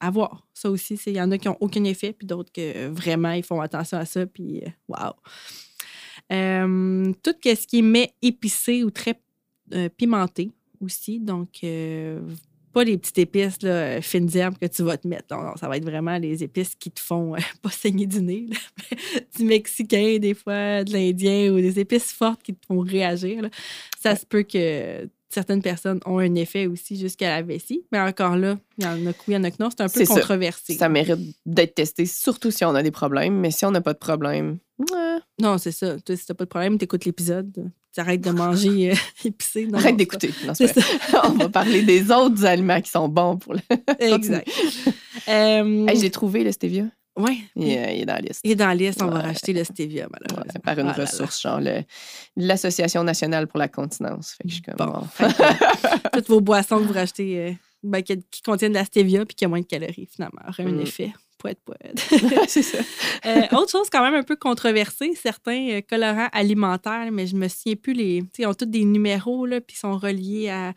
à 0.00 0.10
voir. 0.10 0.46
Ça 0.54 0.70
aussi, 0.70 0.98
il 1.06 1.14
y 1.14 1.20
en 1.20 1.30
a 1.30 1.38
qui 1.38 1.48
n'ont 1.48 1.56
aucun 1.60 1.84
effet, 1.84 2.12
puis 2.12 2.26
d'autres 2.26 2.52
que 2.52 2.60
euh, 2.60 2.90
vraiment, 2.90 3.32
ils 3.32 3.44
font 3.44 3.60
attention 3.60 3.98
à 3.98 4.04
ça, 4.04 4.26
puis 4.26 4.62
wow. 4.88 5.12
Euh, 6.32 7.12
tout 7.22 7.34
ce 7.42 7.66
qui 7.66 7.78
est 7.78 7.82
mets 7.82 8.14
épicé 8.22 8.84
ou 8.84 8.90
très 8.90 9.20
euh, 9.72 9.88
pimenté 9.88 10.50
aussi. 10.80 11.20
Donc, 11.20 11.48
euh, 11.62 12.20
pas 12.72 12.84
les 12.84 12.98
petites 12.98 13.18
épices 13.18 13.62
là, 13.62 14.00
fines 14.00 14.30
herbes 14.36 14.58
que 14.58 14.66
tu 14.66 14.82
vas 14.82 14.96
te 14.96 15.06
mettre. 15.06 15.36
Non, 15.36 15.42
non, 15.42 15.56
ça 15.56 15.68
va 15.68 15.76
être 15.76 15.84
vraiment 15.84 16.18
les 16.18 16.42
épices 16.42 16.74
qui 16.74 16.90
te 16.90 17.00
font 17.00 17.34
euh, 17.34 17.38
pas 17.62 17.70
saigner 17.70 18.06
du 18.06 18.22
nez. 18.22 18.48
là, 18.48 18.96
du 19.36 19.44
mexicain, 19.44 20.18
des 20.18 20.34
fois, 20.34 20.84
de 20.84 20.92
l'indien 20.92 21.52
ou 21.52 21.56
des 21.56 21.78
épices 21.78 22.12
fortes 22.12 22.42
qui 22.42 22.54
te 22.54 22.66
font 22.66 22.80
réagir. 22.80 23.42
là. 23.42 23.50
Ça 24.00 24.16
se 24.16 24.26
peut 24.26 24.42
que 24.42 25.08
certaines 25.30 25.62
personnes 25.62 26.00
ont 26.06 26.18
un 26.18 26.34
effet 26.34 26.66
aussi 26.66 26.96
jusqu'à 26.98 27.28
la 27.30 27.42
vessie. 27.42 27.84
Mais 27.92 28.00
encore 28.00 28.36
là, 28.36 28.58
il 28.78 28.84
y 28.84 28.86
en 28.86 29.06
a 29.06 29.12
que 29.12 29.18
oui, 29.20 29.24
il 29.28 29.34
y 29.34 29.36
en 29.36 29.44
a 29.44 29.50
que 29.50 29.56
non. 29.60 29.70
C'est 29.70 29.82
un 29.82 29.88
peu 29.88 30.00
C'est 30.00 30.04
ça. 30.06 30.14
controversé. 30.14 30.74
Ça 30.74 30.88
mérite 30.88 31.34
d'être 31.46 31.74
testé, 31.74 32.04
surtout 32.06 32.50
si 32.50 32.64
on 32.64 32.74
a 32.74 32.82
des 32.82 32.90
problèmes. 32.90 33.34
Mais 33.38 33.50
si 33.50 33.64
on 33.64 33.70
n'a 33.70 33.80
pas 33.80 33.92
de 33.94 33.98
problème, 33.98 34.58
ouais, 34.78 35.16
Non, 35.40 35.56
c'est 35.58 35.72
ça. 35.72 35.98
Toi, 36.00 36.16
si 36.16 36.26
t'as 36.26 36.34
pas 36.34 36.44
de 36.44 36.50
problème, 36.50 36.76
t'écoutes 36.78 37.04
l'épisode. 37.04 37.70
Tu 37.92 38.00
arrêtes 38.00 38.20
de 38.20 38.30
manger 38.30 38.92
euh, 38.92 38.94
épicé. 39.24 39.66
Non, 39.66 39.78
arrête 39.78 39.96
d'écouter. 39.96 40.30
On 41.24 41.30
va 41.32 41.48
parler 41.48 41.82
des 41.82 42.10
autres 42.12 42.44
aliments 42.44 42.80
qui 42.80 42.90
sont 42.90 43.08
bons 43.08 43.36
pour 43.36 43.54
le. 43.54 43.60
Exact. 43.98 44.48
Euh, 45.28 45.86
Hey, 45.86 45.96
je 45.96 46.02
l'ai 46.02 46.10
trouvé, 46.10 46.42
le 46.44 46.50
stevia. 46.50 46.84
Ouais. 47.16 47.38
Il, 47.56 47.68
est- 47.68 47.96
il 47.96 48.02
est 48.02 48.06
dans 48.06 48.14
la 48.14 48.20
liste. 48.20 48.40
Il 48.44 48.50
est 48.52 48.56
dans 48.56 48.66
la 48.68 48.74
liste, 48.74 49.02
on 49.02 49.06
va 49.08 49.16
Ouais. 49.18 49.22
racheter 49.22 49.52
le 49.52 49.64
stevia, 49.64 50.04
Ouais, 50.04 50.10
malheureusement. 50.12 50.60
par 50.62 50.78
une 50.78 50.86
Ah 50.88 50.92
là 50.92 50.98
là. 50.98 51.04
ressource, 51.04 51.40
genre 51.40 51.60
le- 51.60 51.82
l'Association 52.36 53.04
nationale 53.04 53.46
pour 53.46 53.58
la 53.58 53.68
continence. 53.68 54.32
Fait 54.36 54.44
que 54.44 54.48
je 54.48 54.54
suis 54.54 54.62
comme, 54.62 54.76
Bon. 54.76 55.06
toutes 56.12 56.28
vos 56.28 56.40
boissons 56.40 56.78
que 56.78 56.84
vous 56.84 56.92
rachetez 56.92 57.38
euh, 57.38 57.52
ben, 57.82 58.02
qui, 58.02 58.22
qui 58.30 58.42
contiennent 58.42 58.72
de 58.72 58.78
la 58.78 58.84
stevia 58.84 59.24
puis 59.24 59.34
qui 59.34 59.46
ont 59.46 59.50
moins 59.50 59.60
de 59.60 59.66
calories, 59.66 60.08
finalement, 60.12 60.40
auraient 60.48 60.64
un 60.64 60.72
Mm. 60.72 60.80
effet 60.80 61.12
poète, 61.38 61.58
poète. 61.64 61.98
c'est 62.48 62.62
ça. 62.62 62.78
Euh, 63.26 63.42
autre 63.52 63.70
chose 63.70 63.88
quand 63.90 64.02
même 64.02 64.14
un 64.14 64.22
peu 64.22 64.36
controversée, 64.36 65.12
certains 65.14 65.68
euh, 65.70 65.80
colorants 65.86 66.28
alimentaires, 66.32 67.08
mais 67.12 67.26
je 67.26 67.36
me 67.36 67.48
souviens 67.48 67.76
plus 67.76 67.92
les. 67.92 68.22
Ils 68.38 68.46
ont 68.46 68.54
tous 68.54 68.64
des 68.66 68.84
numéros, 68.84 69.44
là, 69.46 69.60
puis 69.60 69.76
sont 69.76 69.96
reliés 69.98 70.48
à. 70.48 70.72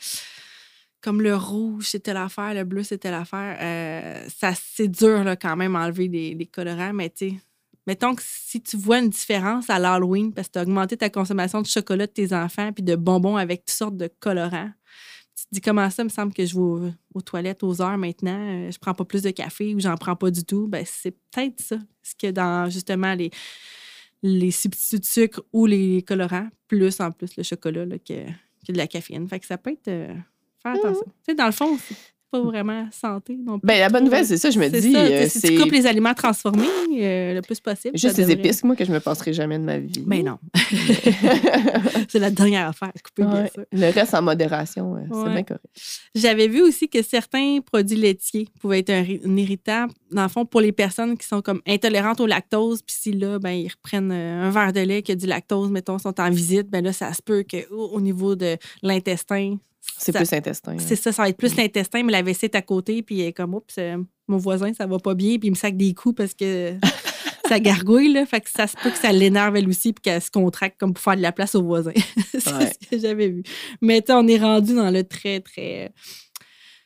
Comme 1.03 1.22
le 1.22 1.36
rouge, 1.36 1.88
c'était 1.89 2.13
l'affaire, 2.13 2.53
le 2.53 2.63
bleu, 2.63 2.81
c'était 2.81 3.12
l'affaire. 3.12 3.57
Euh, 3.60 4.25
ça, 4.33 4.53
c'est 4.55 4.88
dur 4.88 5.25
là, 5.25 5.36
quand 5.36 5.57
même 5.57 5.75
enlever 5.75 6.07
les, 6.07 6.45
colorants, 6.45 6.93
mais 6.93 7.10
tu 7.10 7.33
mettons 7.86 8.15
que 8.15 8.22
si 8.25 8.62
tu 8.62 8.77
vois 8.77 9.00
une 9.00 9.10
différence 9.10 9.69
à 9.69 9.79
l'Halloween 9.79 10.33
parce 10.33 10.48
que 10.48 10.53
tu 10.53 10.60
as 10.60 10.62
augmenté 10.62 10.95
ta 10.95 11.10
consommation 11.10 11.62
de 11.62 11.67
chocolat 11.67 12.07
de 12.07 12.12
tes 12.13 12.31
enfants 12.31 12.72
puis 12.72 12.83
de 12.83 12.95
bonbons 12.95 13.36
avec 13.36 13.65
toutes 13.65 13.75
sortes 13.75 13.98
de 13.98 14.10
colorants, 14.22 14.72
tu 15.36 15.43
te 15.43 15.50
dis 15.51 15.60
comment 15.60 15.89
ça, 15.89 16.03
il 16.03 16.05
me 16.05 16.10
semble 16.10 16.33
que 16.33 16.45
je 16.45 16.55
vais 16.55 16.93
aux, 17.13 17.22
toilettes 17.22 17.63
aux 17.63 17.81
heures 17.81 17.98
maintenant, 17.98 18.39
euh, 18.39 18.72
je 18.72 18.79
prends 18.79 18.93
pas 18.93 19.03
plus 19.03 19.24
de 19.24 19.31
café 19.31 19.75
ou 19.75 19.81
j'en 19.81 19.98
prends 19.98 20.15
pas 20.15 20.31
du 20.31 20.45
tout. 20.45 20.69
Ben, 20.69 20.86
c'est 20.88 21.12
peut-être 21.12 21.60
ça. 21.60 21.79
Ce 22.01 22.13
que 22.15 22.31
dans 22.31 22.69
justement 22.69 23.13
les, 24.24 24.51
substituts 24.51 25.00
de 25.01 25.05
sucre 25.05 25.43
ou 25.51 25.65
les 25.65 26.01
colorants, 26.03 26.48
plus 26.69 27.01
en 27.01 27.12
plus 27.12 27.36
le 27.36 27.43
chocolat 27.43 27.86
que, 28.00 28.25
que 28.65 28.72
de 28.72 28.77
la 28.77 28.88
caféine. 28.88 29.27
Fait 29.27 29.41
que 29.41 29.45
ça 29.45 29.57
peut 29.57 29.72
être. 29.72 29.89
euh, 29.89 30.15
faire 30.63 30.74
attention. 30.75 31.03
Tu 31.05 31.12
sais, 31.29 31.36
dans 31.36 31.46
le 31.46 31.51
fond, 31.51 31.77
c'est 31.88 31.96
pas 32.32 32.41
vraiment 32.41 32.88
santé 32.91 33.38
non 33.38 33.60
plus. 33.60 33.67
Ben, 33.67 33.79
la 33.79 33.89
bonne 33.89 34.05
nouvelle, 34.05 34.25
c'est 34.25 34.38
ça, 34.38 34.50
je 34.50 34.58
me 34.58 34.67
dis. 34.67 34.91
ça, 34.91 35.01
euh, 35.01 35.27
si 35.29 35.39
tu 35.39 35.55
coupes 35.55 35.72
les 35.72 35.86
aliments 35.86 36.15
transformés 36.15 36.65
euh, 36.93 37.36
le 37.36 37.41
plus 37.43 37.60
possible. 37.60 37.96
juste 37.96 38.17
les 38.17 38.24
devrait- 38.24 38.39
épices, 38.48 38.63
moi, 38.63 38.75
que 38.75 38.84
je 38.86 38.91
me 38.91 39.00
passerai 39.00 39.34
jamais 39.34 39.60
de 39.60 39.63
ma 39.63 39.77
vie. 39.77 40.03
Ben 40.03 40.25
non. 40.25 40.39
c'est 42.10 42.17
la 42.20 42.32
dernière 42.32 42.70
affaire, 42.70 42.91
couper 43.03 43.24
bien. 43.24 43.46
Le 43.72 43.91
reste 43.93 44.15
en 44.15 44.24
modération, 44.24 44.96
euh, 44.96 45.00
c'est 45.12 45.32
bien 45.32 45.43
correct. 45.43 45.65
J'avais 46.15 46.48
vu 46.48 46.62
aussi 46.63 46.89
que 46.89 47.03
certains 47.03 47.60
produits 47.63 47.98
laitiers 47.98 48.48
pouvaient 48.60 48.79
être 48.79 48.89
un, 48.89 49.03
un 49.03 49.38
irritant, 49.38 49.86
dans 50.12 50.24
le 50.24 50.29
fond, 50.29 50.43
pour 50.46 50.62
les 50.62 50.72
personnes 50.72 51.17
qui 51.17 51.27
sont 51.27 51.43
comme 51.43 51.62
intolérantes 51.67 52.20
au 52.20 52.25
lactose. 52.25 52.82
Puis 52.82 52.96
si 53.00 53.12
là, 53.13 53.38
ben, 53.38 53.51
ils 53.51 53.70
reprennent 53.70 54.12
un 54.12 54.50
verre 54.50 54.74
de 54.74 54.79
lait 54.82 55.03
qui 55.03 55.12
a 55.12 55.15
du 55.15 55.27
lactose, 55.27 55.70
mettons, 55.70 56.00
sont 56.00 56.20
en 56.20 56.29
visite, 56.32 56.67
ben 56.70 56.84
là, 56.84 56.93
ça 56.93 57.13
se 57.13 57.22
peut 57.22 57.43
que 57.43 57.72
au 57.72 57.91
au 57.93 58.01
niveau 58.01 58.36
de 58.36 58.58
l'intestin, 58.82 59.58
C'est 59.97 60.11
plus 60.13 60.31
intestin. 60.33 60.77
c'est 60.79 60.95
ça, 60.95 61.11
ça 61.11 61.23
va 61.23 61.29
être 61.29 61.37
plus 61.37 61.55
l'intestin, 61.55 62.03
mais 62.03 62.11
la 62.11 62.21
vessie 62.21 62.45
est 62.45 62.55
à 62.55 62.61
côté, 62.61 63.01
puis 63.03 63.15
il 63.15 63.21
est 63.21 63.33
comme, 63.33 63.53
oups, 63.53 63.75
euh, 63.77 63.97
mon 64.27 64.37
voisin, 64.37 64.73
ça 64.73 64.85
va 64.87 64.97
pas 64.99 65.13
bien, 65.13 65.37
puis 65.37 65.47
il 65.47 65.51
me 65.51 65.55
sac 65.55 65.75
des 65.77 65.93
coups 65.93 66.15
parce 66.15 66.33
que 66.33 66.75
ça 67.47 67.59
gargouille, 67.59 68.11
là. 68.13 68.25
Fait 68.25 68.41
que 68.41 68.49
ça 68.49 68.67
se 68.67 68.75
peut 68.81 68.89
que 68.89 68.97
ça 68.97 69.11
l'énerve 69.11 69.55
elle 69.55 69.67
aussi, 69.67 69.93
puis 69.93 70.01
qu'elle 70.01 70.21
se 70.21 70.31
contracte 70.31 70.79
comme 70.79 70.93
pour 70.93 71.03
faire 71.03 71.15
de 71.17 71.21
la 71.21 71.31
place 71.31 71.55
au 71.55 71.63
voisin. 71.63 71.91
c'est 72.31 72.53
Ouais. 72.53 72.71
ce 72.81 72.87
que 72.89 72.97
j'avais 72.99 73.29
vu. 73.29 73.43
Mais 73.81 74.01
tu 74.01 74.07
sais, 74.07 74.13
on 74.13 74.27
est 74.27 74.37
rendu 74.39 74.73
dans 74.75 74.89
le 74.91 75.03
très, 75.03 75.39
très 75.41 75.91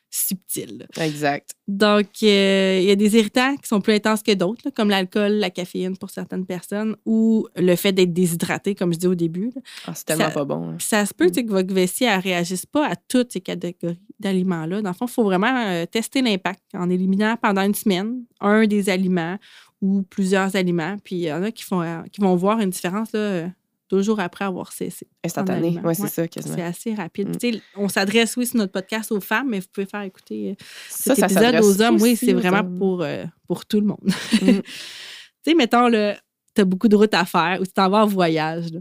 subtil. 0.10 0.88
Exact. 1.00 1.52
Donc, 1.68 2.08
euh, 2.24 2.80
il 2.82 2.86
y 2.88 2.92
a 2.92 2.96
des 2.96 3.16
irritants 3.18 3.56
qui 3.58 3.68
sont 3.68 3.82
plus 3.82 3.94
intenses 3.94 4.24
que 4.24 4.34
d'autres, 4.34 4.70
comme 4.70 4.90
l'alcool, 4.90 5.34
la 5.34 5.50
caféine 5.50 5.98
pour 5.98 6.10
certaines 6.10 6.46
personnes, 6.46 6.96
ou 7.06 7.48
le 7.56 7.76
fait 7.76 7.92
d'être 7.92 8.14
déshydraté, 8.14 8.74
comme 8.74 8.94
je 8.94 9.00
dis 9.00 9.08
au 9.08 9.16
début. 9.16 9.52
Ah, 9.86 9.94
c'est 9.94 10.06
tellement 10.06 10.26
Ça- 10.26 10.32
pas 10.32 10.46
bon. 10.46 10.70
hein. 10.72 10.78
Ça 10.80 11.06
se 11.06 11.14
peut 11.14 11.32
sais, 11.34 11.44
que 11.44 11.52
votre 11.52 11.74
vessie 11.74 12.06
ne 12.06 12.22
réagisse 12.22 12.66
pas 12.66 12.88
à 12.88 12.96
toutes 12.96 13.34
ces 13.34 13.42
catégories 13.42 14.00
d'aliments-là. 14.20 14.82
Dans 14.82 14.90
le 14.92 14.96
fond, 14.96 15.06
il 15.08 15.12
faut 15.12 15.24
vraiment 15.24 15.56
euh, 15.68 15.86
tester 15.86 16.22
l'impact 16.22 16.64
en 16.74 16.90
éliminant 16.90 17.36
pendant 17.42 17.62
une 17.62 17.76
semaine 17.76 18.24
un 18.40 18.66
des 18.66 18.90
aliments 18.90 19.38
ou 19.82 20.04
plusieurs 20.04 20.56
aliments. 20.56 20.98
Puis 21.04 21.16
il 21.18 21.22
y 21.24 21.32
en 21.34 21.44
a 21.44 21.52
qui, 21.52 21.64
font, 21.64 21.82
euh, 21.82 22.02
qui 22.12 22.22
vont 22.22 22.36
voir 22.36 22.60
une 22.62 22.70
différence 22.70 23.12
là, 23.12 23.50
deux 23.90 24.02
jours 24.02 24.20
après 24.20 24.46
avoir 24.46 24.72
cessé. 24.72 25.08
Instantané. 25.24 25.80
Oui, 25.84 25.96
c'est 25.96 26.02
Ouais. 26.04 26.10
ça, 26.10 26.28
quasiment. 26.28 26.56
C'est 26.56 26.64
assez 26.64 26.94
rapide. 26.96 27.30
Mm. 27.30 27.38
Puis, 27.38 27.62
on 27.76 27.88
s'adresse, 27.90 28.36
oui, 28.38 28.46
sur 28.46 28.58
notre 28.58 28.72
podcast 28.74 29.12
aux 29.12 29.22
femmes, 29.22 29.50
mais 29.50 29.60
vous 29.60 29.68
pouvez 29.72 29.88
faire 29.88 30.02
écouter 30.02 30.52
euh, 30.52 30.64
Ça, 30.90 31.16
cet 31.16 31.30
ça 31.30 31.50
épisode 31.50 31.64
aux 31.64 31.82
hommes. 31.82 32.02
Oui, 32.02 32.16
c'est 32.16 32.34
vraiment 32.34 32.60
hommes. 32.60 32.78
pour, 32.78 33.02
euh, 33.04 33.24
pour 33.48 33.66
tout 33.66 33.80
le 33.80 33.88
monde. 33.88 34.00
Mm. 34.06 34.10
tu 34.40 34.62
sais, 35.46 35.54
mettons, 35.56 35.90
tu 35.90 36.62
as 36.62 36.66
beaucoup 36.66 36.88
de 36.88 36.96
routes 36.96 37.14
à 37.14 37.26
faire 37.26 37.60
ou 37.62 37.66
tu 37.66 37.72
t'en 37.72 37.90
vas 37.90 38.04
en 38.04 38.08
voyage. 38.08 38.72
là. 38.72 38.80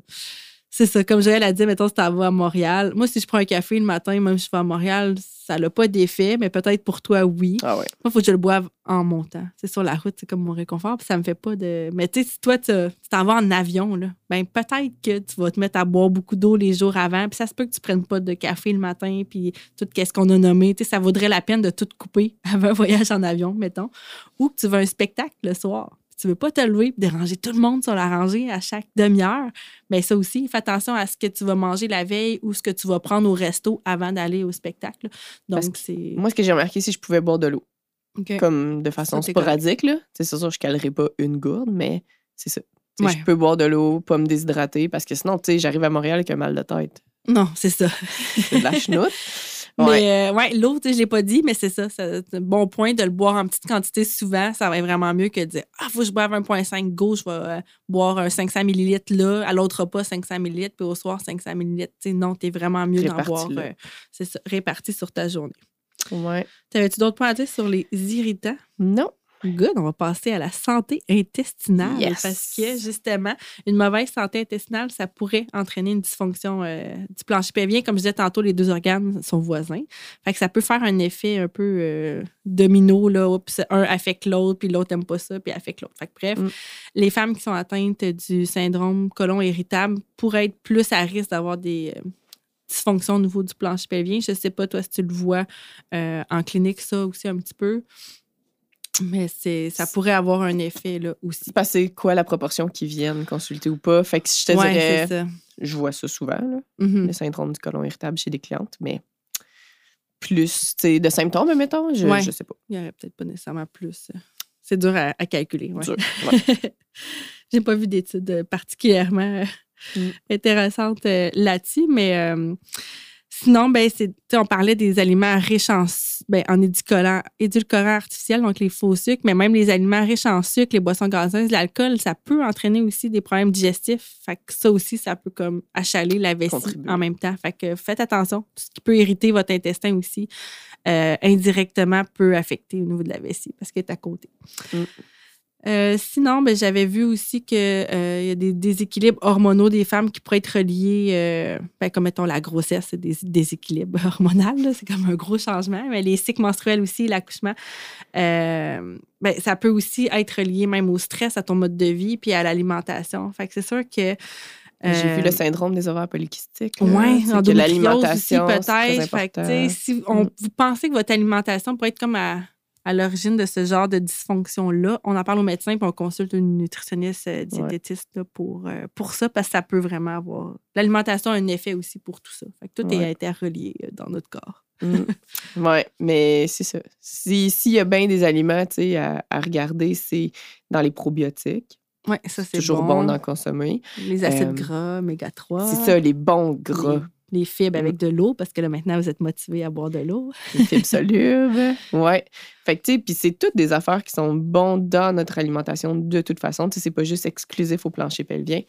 C'est 0.79 0.85
ça, 0.85 1.03
comme 1.05 1.23
Joël 1.23 1.43
a 1.43 1.55
dit, 1.55 1.65
mettons, 1.65 1.89
si 1.89 1.95
tu 1.95 2.03
vas 2.03 2.27
à 2.27 2.31
Montréal. 2.31 2.93
Moi, 2.95 3.07
si 3.07 3.19
je 3.19 3.27
prends 3.27 3.39
un 3.39 3.47
café 3.47 3.79
le 3.79 3.87
matin, 3.87 4.21
même 4.21 4.37
si 4.37 4.45
je 4.45 4.51
vais 4.51 4.59
à 4.59 4.63
Montréal, 4.63 5.15
ça 5.19 5.57
n'a 5.59 5.71
pas 5.71 5.89
d'effet, 5.89 6.37
mais 6.39 6.51
peut-être 6.51 6.85
pour 6.85 7.01
toi, 7.01 7.25
oui. 7.25 7.57
Ah 7.63 7.79
ouais. 7.79 7.87
Moi, 8.05 8.05
il 8.05 8.11
faut 8.11 8.19
que 8.19 8.27
je 8.27 8.31
le 8.31 8.37
boive 8.37 8.69
en 8.85 9.03
montant. 9.03 9.47
C'est 9.57 9.69
sur 9.69 9.83
la 9.83 9.95
route, 9.95 10.15
c'est 10.21 10.29
comme 10.29 10.43
mon 10.43 10.53
réconfort, 10.53 10.99
puis 10.99 11.07
ça 11.07 11.17
me 11.17 11.23
fait 11.23 11.35
pas 11.35 11.57
de. 11.57 11.89
Mais 11.95 12.09
tu 12.09 12.23
sais, 12.23 12.29
si 12.29 12.39
toi, 12.41 12.59
tu 12.59 12.73
t'en 13.09 13.25
vas 13.25 13.37
en 13.37 13.51
avion, 13.53 13.97
là, 13.97 14.09
ben 14.29 14.45
peut-être 14.45 14.93
que 15.03 15.19
tu 15.19 15.41
vas 15.41 15.51
te 15.51 15.59
mettre 15.59 15.79
à 15.79 15.87
boire 15.87 16.11
beaucoup 16.11 16.37
d'eau 16.37 16.57
les 16.57 16.75
jours 16.75 16.99
avant, 16.99 17.27
puis 17.27 17.39
ça 17.39 17.47
se 17.47 17.55
peut 17.55 17.65
que 17.65 17.73
tu 17.73 17.81
prennes 17.81 18.05
pas 18.05 18.21
de 18.21 18.35
café 18.35 18.71
le 18.71 18.79
matin, 18.79 19.23
puis 19.27 19.55
tout 19.79 19.89
ce 19.97 20.13
qu'on 20.13 20.29
a 20.29 20.37
nommé. 20.37 20.75
Tu 20.75 20.85
sais, 20.85 20.91
ça 20.91 20.99
vaudrait 20.99 21.31
la 21.31 21.41
peine 21.41 21.63
de 21.63 21.71
tout 21.71 21.89
couper 21.97 22.37
avant 22.53 22.69
un 22.69 22.75
voyage 22.75 23.11
en 23.11 23.23
avion, 23.23 23.55
mettons. 23.55 23.89
Ou 24.39 24.51
que 24.51 24.57
tu 24.57 24.69
veux 24.69 24.79
un 24.79 24.85
spectacle 24.85 25.37
le 25.43 25.55
soir. 25.55 25.97
Tu 26.19 26.29
veux 26.29 26.35
pas 26.35 26.51
te 26.51 26.61
lever 26.61 26.87
et 26.87 26.95
déranger 26.97 27.37
tout 27.37 27.53
le 27.53 27.59
monde 27.59 27.83
sur 27.83 27.95
la 27.95 28.09
rangée 28.09 28.51
à 28.51 28.61
chaque 28.61 28.87
demi-heure. 28.97 29.51
Mais 29.91 30.01
ça 30.01 30.17
aussi, 30.17 30.49
fais 30.49 30.59
attention 30.59 30.95
à 30.95 31.07
ce 31.07 31.17
que 31.17 31.27
tu 31.27 31.45
vas 31.45 31.55
manger 31.55 31.89
la 31.89 32.05
veille 32.05 32.39
ou 32.43 32.55
ce 32.55 32.63
que 32.63 32.71
tu 32.71 32.87
vas 32.87 33.01
prendre 33.01 33.29
au 33.29 33.35
resto 33.35 33.83
avant 33.85 34.13
d'aller 34.13 34.43
au 34.43 34.53
spectacle. 34.53 35.09
Donc, 35.49 35.65
c'est. 35.77 36.15
Moi, 36.17 36.31
ce 36.31 36.35
que 36.35 36.43
j'ai 36.43 36.53
remarqué, 36.53 36.81
c'est 36.81 36.91
que 36.91 36.97
je 36.97 37.01
pouvais 37.01 37.21
boire 37.21 37.39
de 37.39 37.49
l'eau. 37.49 37.65
Comme 38.39 38.83
de 38.83 38.91
façon 38.91 39.21
sporadique, 39.21 39.83
là. 39.83 39.99
C'est 40.15 40.25
sûr, 40.25 40.51
je 40.51 40.59
calerai 40.59 40.91
pas 40.91 41.09
une 41.19 41.37
gourde, 41.37 41.69
mais 41.71 42.03
c'est 42.35 42.49
ça. 42.49 42.63
Ouais. 43.01 43.13
Je 43.13 43.23
peux 43.25 43.35
boire 43.35 43.59
de 43.59 43.65
l'eau, 43.65 44.01
pas 44.01 44.17
me 44.17 44.25
déshydrater, 44.27 44.89
parce 44.89 45.05
que 45.05 45.15
sinon, 45.15 45.39
tu 45.39 45.53
sais, 45.53 45.59
j'arrive 45.59 45.85
à 45.85 45.91
Montréal 45.91 46.15
avec 46.15 46.31
un 46.31 46.37
mal 46.37 46.55
de 46.55 46.63
tête. 46.63 47.03
Non, 47.29 47.49
c'est 47.55 47.69
ça. 47.71 47.89
C'est 48.37 48.61
de 48.61 48.65
la 48.65 48.73
chenoute. 48.79 49.13
Ouais. 49.79 50.01
Mais 50.01 50.31
euh, 50.31 50.33
ouais, 50.33 50.55
l'eau, 50.55 50.81
tu 50.81 50.91
je 50.93 50.99
l'ai 50.99 51.07
pas 51.07 51.21
dit, 51.21 51.43
mais 51.45 51.53
c'est 51.53 51.69
ça. 51.69 51.89
ça- 51.91 52.23
C'est 52.23 52.37
un 52.37 52.41
bon 52.41 52.67
point 52.67 52.95
de 52.95 53.03
le 53.03 53.11
boire 53.11 53.35
en 53.37 53.47
petite 53.47 53.67
quantité 53.67 54.05
souvent. 54.05 54.55
Ça 54.55 54.71
va 54.71 54.79
être 54.79 54.85
vraiment 54.85 55.13
mieux 55.13 55.29
que 55.29 55.41
de 55.41 55.45
dire 55.45 55.65
Ah, 55.79 55.89
faut 55.91 55.99
que 55.99 56.07
je 56.07 56.13
boive 56.13 56.33
1,5 56.33 56.95
go, 56.95 57.15
je 57.15 57.25
vais 57.25 57.31
euh, 57.31 57.61
boire 57.89 58.17
un 58.19 58.31
500 58.31 58.61
ml 58.61 59.03
là, 59.11 59.47
à 59.47 59.53
l'autre 59.53 59.81
repas 59.81 60.03
500 60.05 60.37
ml, 60.37 60.71
puis 60.77 60.87
au 60.87 60.95
soir 60.95 61.21
500 61.21 61.51
ml. 61.51 61.89
Tu 61.89 61.93
sais, 62.11 62.13
non, 62.15 62.35
t'es 62.35 62.49
vraiment 62.51 62.87
mieux 62.87 63.03
d'en 63.09 63.17
boire. 63.25 63.49
Euh, 63.51 63.73
c'est 64.13 64.25
ça, 64.25 64.41
réparti 64.47 64.93
sur 64.95 65.13
ta 65.13 65.29
journée. 65.29 65.53
Ouais. 66.11 66.47
T'avais-tu 66.71 66.99
d'autres 67.01 67.17
points 67.17 67.29
à 67.29 67.35
dire 67.35 67.49
sur 67.49 67.69
les 67.69 67.87
irritants? 67.93 68.57
Non. 68.79 69.11
Good, 69.45 69.73
on 69.77 69.83
va 69.83 69.93
passer 69.93 70.33
à 70.33 70.39
la 70.39 70.51
santé 70.51 71.03
intestinale. 71.09 72.01
Yes. 72.01 72.23
Parce 72.23 72.55
que, 72.57 72.77
justement, 72.79 73.35
une 73.67 73.77
mauvaise 73.77 74.11
santé 74.11 74.41
intestinale, 74.41 74.91
ça 74.91 75.07
pourrait 75.07 75.47
entraîner 75.53 75.93
une 75.93 76.01
dysfonction 76.01 76.63
euh, 76.65 76.95
du 77.17 77.23
plancher 77.25 77.53
pelvien. 77.53 77.83
Comme 77.83 77.97
je 77.97 78.03
disais 78.03 78.13
tantôt, 78.15 78.41
les 78.41 78.53
deux 78.53 78.71
organes 78.71 79.23
sont 79.23 79.39
voisins. 79.39 79.83
Fait 80.25 80.33
que 80.33 80.39
ça 80.39 80.49
peut 80.49 80.61
faire 80.63 80.83
un 80.83 80.99
effet 80.99 81.39
un 81.39 81.49
peu 81.49 81.79
euh, 81.81 82.23
domino. 82.45 83.09
Là, 83.09 83.29
Oups, 83.29 83.61
un 83.71 83.83
affecte 83.83 84.27
l'autre, 84.27 84.59
puis 84.59 84.69
l'autre 84.69 84.95
n'aime 84.97 85.05
pas 85.05 85.19
ça, 85.19 85.39
puis 85.39 85.53
affecte 85.53 85.83
l'autre. 85.83 85.95
Fait 85.99 86.07
que, 86.07 86.13
bref, 86.21 86.39
Mm. 86.39 86.49
les 86.97 87.11
femmes 87.11 87.35
qui 87.37 87.43
sont 87.43 87.53
atteintes 87.53 88.05
du 88.05 88.47
syndrome 88.47 89.11
colon 89.11 89.41
irritable 89.41 89.97
pourraient 90.17 90.47
être 90.47 90.59
plus 90.63 90.91
à 90.93 91.01
risque 91.03 91.31
d'avoir 91.31 91.57
des. 91.59 91.93
euh, 91.97 92.01
dysfonctions 92.69 93.15
au 93.15 93.21
niveau 93.21 93.45
du 93.45 93.55
plancher 93.55 93.87
pelvien. 93.89 94.19
Je 94.19 94.33
sais 94.33 94.51
pas, 94.51 94.67
toi, 94.67 94.83
si 94.83 94.89
tu 94.91 95.03
le 95.03 95.13
vois 95.15 95.45
euh, 95.95 96.25
en 96.31 96.43
clinique, 96.43 96.81
ça 96.81 97.07
aussi 97.07 97.29
un 97.29 97.37
petit 97.37 97.55
peu. 97.55 97.85
Mais 99.03 99.29
c'est, 99.29 99.71
ça 99.71 99.87
pourrait 99.87 100.13
avoir 100.13 100.43
un 100.43 100.59
effet 100.59 100.99
là 100.99 101.15
aussi. 101.23 101.41
C'est 101.45 101.55
passé 101.55 101.91
quoi 101.91 102.15
la 102.15 102.25
proportion 102.25 102.69
qui 102.69 102.87
viennent 102.87 103.25
consulter 103.27 103.69
ou 103.69 103.77
pas? 103.77 104.03
Fait 104.05 104.21
que 104.21 104.29
je 104.29 104.45
te 104.45 104.53
Ouais, 104.53 104.71
dirais, 104.73 105.07
ça. 105.09 105.27
je 105.61 105.77
vois 105.77 105.93
ça 105.93 106.09
souvent, 106.09 106.39
là, 106.41 106.61
Mhm. 106.79 107.07
le 107.09 107.13
syndrome 107.13 107.53
du 107.53 107.61
côlon 107.61 107.85
irritable 107.85 108.17
chez 108.19 108.31
des 108.31 108.39
clientes, 108.39 108.75
mais 108.81 109.01
plus, 110.21 110.75
de 110.83 111.09
symptômes, 111.11 111.55
mettons, 111.57 111.93
je, 111.95 112.07
Ouais. 112.07 112.23
je 112.23 112.31
sais 112.31 112.45
pas. 112.45 112.55
Il 112.69 112.77
n'y 112.77 112.83
aurait 112.83 112.93
peut-être 112.93 113.15
pas 113.15 113.25
nécessairement 113.25 113.67
plus. 113.67 114.09
euh, 114.15 114.19
C'est 114.63 114.79
dur 114.79 114.97
à, 114.97 115.15
à 115.19 115.27
calculer. 115.27 115.73
ouais. 115.73 115.85
Dur. 115.85 115.97
J'ai 117.53 117.61
pas 117.61 117.75
vu 117.75 117.87
d'études 117.87 118.31
euh, 118.31 118.45
particulièrement 118.45 119.43
euh, 119.43 119.45
Mm. 119.95 120.09
intéressantes 120.31 121.05
là-dessus, 121.05 121.87
mais 121.87 122.17
euh, 122.17 122.55
sinon, 123.43 123.69
ben, 123.69 123.91
c'est, 123.95 124.13
on 124.35 124.45
parlait 124.45 124.75
des 124.75 124.99
aliments 124.99 125.39
riches 125.39 125.71
en, 125.71 125.85
ben, 126.29 126.43
en 126.49 126.61
édulcorants, 126.63 127.23
édulcorants 127.39 127.97
artificiels, 127.97 128.43
donc 128.43 128.59
les 128.59 128.69
faux 128.69 128.97
sucres, 128.97 129.23
mais 129.25 129.35
même 129.35 129.55
les 129.55 129.71
aliments 129.71 130.05
riches 130.05 130.27
en 130.27 130.43
sucre, 130.43 130.71
les 130.73 130.81
boissons 130.81 131.09
gazeuses, 131.09 131.51
l'alcool, 131.51 132.01
ça 132.01 132.15
peut 132.15 132.45
entraîner 132.45 132.81
aussi 132.81 133.11
des 133.11 133.21
problèmes 133.21 133.51
digestifs. 133.51 134.17
Fait 134.25 134.37
que 134.37 134.53
ça 134.53 134.71
aussi, 134.71 134.97
ça 134.97 135.17
peut 135.17 135.31
comme 135.31 135.63
achaler 135.75 136.19
la 136.19 136.35
vessie 136.35 136.51
Contribuer. 136.51 136.91
en 136.91 136.99
même 136.99 137.19
temps. 137.19 137.35
Fait 137.41 137.53
que 137.53 137.77
faites 137.77 138.01
attention. 138.01 138.43
Tout 138.43 138.65
ce 138.65 138.71
qui 138.75 138.81
peut 138.81 138.97
irriter 138.97 139.33
votre 139.33 139.53
intestin 139.53 139.95
aussi, 139.97 140.29
euh, 140.89 141.17
indirectement, 141.23 142.03
peut 142.15 142.37
affecter 142.37 142.81
au 142.81 142.87
niveau 142.87 143.03
de 143.03 143.11
la 143.11 143.19
vessie 143.19 143.55
parce 143.59 143.71
qu'elle 143.71 143.85
est 143.85 143.93
à 143.93 143.97
côté. 143.97 144.31
Mm. 144.73 144.85
Euh, 145.67 145.97
sinon, 145.99 146.43
ben, 146.43 146.55
j'avais 146.57 146.85
vu 146.87 147.03
aussi 147.03 147.43
qu'il 147.45 147.59
y 147.59 148.31
a 148.31 148.35
des 148.37 148.53
déséquilibres 148.53 149.19
hormonaux 149.23 149.69
des 149.69 149.85
femmes 149.85 150.11
qui 150.13 150.21
pourraient 150.21 150.37
être 150.37 150.59
reliés, 150.59 151.09
euh, 151.13 151.59
ben, 151.81 151.91
comme 151.91 152.05
mettons 152.05 152.25
la 152.25 152.41
grossesse, 152.41 152.89
c'est 152.91 153.01
des 153.01 153.17
déséquilibres 153.23 153.99
hormonaux, 154.07 154.73
c'est 154.73 154.87
comme 154.87 155.07
un 155.11 155.15
gros 155.15 155.39
changement, 155.39 155.83
mais 155.91 156.03
les 156.03 156.17
cycles 156.17 156.43
menstruels 156.43 156.81
aussi, 156.81 157.09
l'accouchement, 157.09 157.55
euh, 158.17 158.97
ben, 159.21 159.35
ça 159.41 159.57
peut 159.57 159.71
aussi 159.71 160.09
être 160.13 160.31
relié 160.39 160.67
même 160.67 160.89
au 160.91 160.99
stress, 160.99 161.37
à 161.37 161.43
ton 161.43 161.55
mode 161.57 161.77
de 161.77 161.87
vie, 161.87 162.17
puis 162.17 162.33
à 162.33 162.43
l'alimentation. 162.43 163.33
Fait 163.33 163.49
que 163.49 163.55
c'est 163.55 163.67
sûr 163.67 163.83
que. 163.85 164.15
J'ai 164.85 165.15
vu 165.15 165.21
euh, 165.21 165.23
le 165.23 165.31
syndrome 165.31 165.75
des 165.75 165.89
ovaires 165.89 166.07
polykystiques. 166.07 166.75
oui, 166.83 167.25
l'alimentation, 167.57 168.47
peut-être. 169.25 169.71
Si 169.71 170.03
on- 170.07 170.25
vous 170.39 170.51
pensez 170.55 170.89
que 170.91 170.95
votre 170.95 171.13
alimentation 171.13 171.77
pourrait 171.77 171.89
être 171.89 171.99
comme 171.99 172.15
à, 172.15 172.41
à 172.87 172.93
l'origine 172.93 173.37
de 173.37 173.47
ce 173.47 173.65
genre 173.65 173.89
de 173.89 173.99
dysfonction-là, 173.99 175.01
on 175.03 175.17
en 175.17 175.25
parle 175.25 175.41
au 175.41 175.43
médecin 175.43 175.77
puis 175.77 175.87
on 175.87 175.91
consulte 175.91 176.33
une 176.35 176.57
nutritionniste 176.57 177.27
euh, 177.27 177.45
diététiste 177.45 178.23
pour, 178.33 178.69
euh, 178.69 178.87
pour 178.95 179.13
ça 179.13 179.29
parce 179.29 179.49
que 179.49 179.53
ça 179.53 179.63
peut 179.63 179.81
vraiment 179.81 180.17
avoir. 180.17 180.55
L'alimentation 180.77 181.33
a 181.33 181.35
un 181.35 181.49
effet 181.49 181.75
aussi 181.75 181.99
pour 181.99 182.21
tout 182.21 182.33
ça. 182.33 182.47
Fait 182.61 182.69
que 182.69 182.81
tout 182.81 182.95
est 182.95 183.11
interrelié 183.11 183.75
dans 183.91 184.09
notre 184.09 184.29
corps. 184.29 184.65
Mm. 184.83 184.99
Oui, 185.57 185.81
mais 185.99 186.47
c'est 186.47 186.63
ça. 186.63 186.79
S'il 187.01 187.73
y 187.73 187.81
a 187.81 187.85
bien 187.85 188.07
des 188.07 188.23
aliments 188.23 188.65
à, 188.79 189.25
à 189.31 189.41
regarder, 189.41 189.95
c'est 189.95 190.31
dans 190.71 190.81
les 190.81 190.93
probiotiques. 190.93 191.81
Oui, 192.07 192.19
ça, 192.27 192.45
c'est 192.45 192.59
toujours 192.59 192.85
bon, 192.85 193.03
d'en 193.03 193.19
consommer. 193.19 193.83
Les 193.99 194.25
acides 194.25 194.55
gras, 194.55 194.99
oméga 195.01 195.33
3. 195.33 195.67
C'est 195.67 195.85
ça, 195.85 195.99
les 195.99 196.13
bons 196.13 196.53
gras. 196.53 197.03
Les, 197.33 197.45
fibres 197.45 197.79
avec 197.79 197.95
mm. 197.95 197.99
de 197.99 198.07
l'eau, 198.09 198.35
parce 198.35 198.53
que 198.53 198.61
là, 198.61 198.69
maintenant, 198.69 198.99
vous 199.01 199.09
êtes 199.09 199.21
motivé 199.21 199.65
à 199.65 199.71
boire 199.71 199.91
de 199.91 199.99
l'eau. 199.99 200.33
Les 200.55 200.65
fibres 200.65 200.87
solubles. 200.87 201.75
Oui. 201.93 202.19
Fait 202.65 202.77
que, 202.77 202.83
tu 202.83 202.93
sais, 202.93 202.99
puis 202.99 203.15
c'est 203.15 203.33
toutes 203.33 203.57
des 203.57 203.73
affaires 203.73 204.03
qui 204.05 204.13
sont 204.13 204.35
bonnes 204.35 204.89
dans 204.89 205.15
notre 205.15 205.39
alimentation 205.39 205.95
de 205.95 206.21
toute 206.21 206.41
façon. 206.41 206.69
Tu 206.69 206.75
sais, 206.75 206.81
c'est 206.85 206.91
pas 206.91 207.05
juste 207.05 207.27
exclusif 207.27 207.85
au 207.87 207.91
plancher 207.91 208.25
pelvien. 208.25 208.63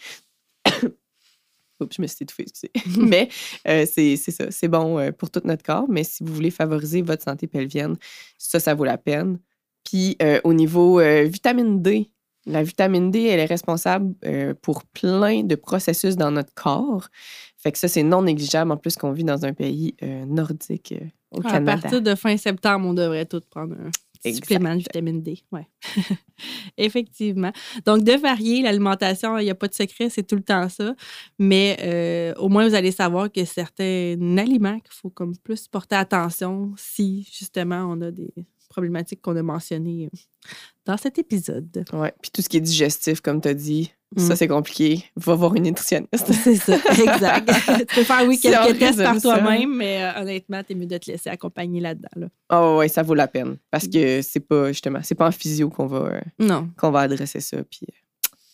Oups, 1.80 1.96
je 1.96 2.02
me 2.02 2.08
suis 2.08 2.24
étouffée, 2.24 2.44
excusez. 2.44 2.72
mais 3.00 3.30
euh, 3.68 3.86
c'est 3.86 4.16
ça, 4.18 4.50
c'est 4.50 4.68
bon 4.68 4.98
euh, 4.98 5.12
pour 5.12 5.30
tout 5.30 5.42
notre 5.46 5.64
corps. 5.64 5.86
Mais 5.88 6.04
si 6.04 6.24
vous 6.24 6.34
voulez 6.34 6.52
favoriser 6.52 7.02
votre 7.02 7.24
santé 7.24 7.48
pelvienne, 7.48 7.96
ça, 8.38 8.60
ça 8.60 8.74
vaut 8.74 8.86
la 8.86 8.98
peine. 8.98 9.40
Puis 9.84 10.18
euh, 10.22 10.42
au 10.44 10.54
niveau 10.54 11.00
vitamine 11.00 11.82
D, 11.82 12.12
la 12.48 12.64
vitamine 12.64 13.12
D, 13.12 13.24
elle 13.24 13.42
est 13.42 13.46
responsable 13.46 14.16
euh, 14.26 14.54
pour 14.62 14.84
plein 14.86 15.44
de 15.44 15.56
processus 15.56 16.16
dans 16.16 16.32
notre 16.32 16.54
corps. 16.54 17.10
Fait 17.58 17.72
que 17.72 17.78
ça, 17.78 17.88
c'est 17.88 18.04
non 18.04 18.22
négligeable 18.22 18.72
en 18.72 18.78
plus 18.78 18.96
qu'on 18.96 19.12
vit 19.12 19.24
dans 19.24 19.46
un 19.46 19.54
pays 19.54 19.96
euh, 20.04 20.26
nordique 20.26 20.94
euh, 20.94 21.06
au 21.32 21.42
Canada. 21.42 21.74
À 21.74 21.78
partir 21.78 22.02
de 22.02 22.16
fin 22.16 22.38
septembre, 22.38 22.88
on 22.88 22.94
devrait 22.94 23.26
tous 23.26 23.42
prendre 23.50 23.76
un 23.76 24.32
supplément 24.32 24.74
de 24.76 24.80
vitamine 24.80 25.22
D. 25.22 25.40
Ouais. 25.52 25.68
Effectivement. 26.78 27.52
Donc, 27.86 28.04
de 28.04 28.14
varier 28.14 28.62
l'alimentation, 28.62 29.38
il 29.38 29.46
n'y 29.46 29.50
a 29.50 29.56
pas 29.56 29.68
de 29.68 29.74
secret, 29.74 30.10
c'est 30.10 30.24
tout 30.24 30.36
le 30.36 30.44
temps 30.44 30.70
ça. 30.70 30.96
Mais 31.40 32.34
au 32.38 32.50
moins, 32.50 32.68
vous 32.68 32.76
allez 32.76 32.92
savoir 32.92 33.32
que 33.32 33.44
certains 33.46 34.16
aliments 34.38 34.80
qu'il 34.80 34.94
faut 34.94 35.10
comme 35.10 35.36
plus 35.38 35.68
porter 35.68 35.96
attention 35.96 36.74
si 36.78 37.28
justement 37.32 37.88
on 37.90 38.02
a 38.02 38.12
des 38.12 38.34
problématiques 38.78 39.22
qu'on 39.22 39.36
a 39.36 39.44
mentionnées 39.44 40.06
euh, 40.06 40.18
dans 40.86 40.98
cet 40.98 41.18
épisode. 41.18 41.84
Oui, 41.94 42.10
puis 42.22 42.32
tout 42.32 42.42
ce 42.42 42.50
qui 42.50 42.58
est 42.58 42.62
digestif, 42.62 43.22
comme 43.22 43.42
tu 43.42 43.48
as 43.48 43.54
dit, 43.54 43.92
ça, 44.16 44.34
mm. 44.34 44.36
c'est 44.38 44.48
compliqué. 44.48 45.04
Va 45.18 45.36
voir 45.36 45.54
une 45.56 45.64
nutritionniste. 45.64 46.32
C'est 46.32 46.56
ça, 46.56 46.76
exact. 46.76 47.52
tu 47.90 47.96
peux 47.96 48.04
faire, 48.04 48.26
oui, 48.26 48.40
quelques 48.40 48.80
tests 48.80 49.04
par 49.04 49.22
toi-même, 49.22 49.76
mais 49.76 50.02
euh, 50.02 50.22
honnêtement, 50.22 50.64
tu 50.64 50.72
es 50.72 50.76
mieux 50.76 50.86
de 50.86 50.98
te 50.98 51.12
laisser 51.12 51.30
accompagner 51.30 51.82
là-dedans. 51.82 52.10
Là. 52.16 52.28
Oh, 52.54 52.78
oui, 52.80 52.88
ça 52.88 53.04
vaut 53.04 53.16
la 53.16 53.28
peine. 53.28 53.58
Parce 53.70 53.88
que 53.88 54.22
c'est 54.22 54.40
pas, 54.40 54.70
justement, 54.70 55.00
c'est 55.04 55.16
pas 55.16 55.28
en 55.28 55.32
physio 55.32 55.70
qu'on 55.70 55.88
va, 55.88 55.98
euh, 55.98 56.22
non. 56.40 56.70
qu'on 56.78 56.90
va 56.90 57.02
adresser 57.02 57.42
ça. 57.42 57.58
Puis, 57.70 57.86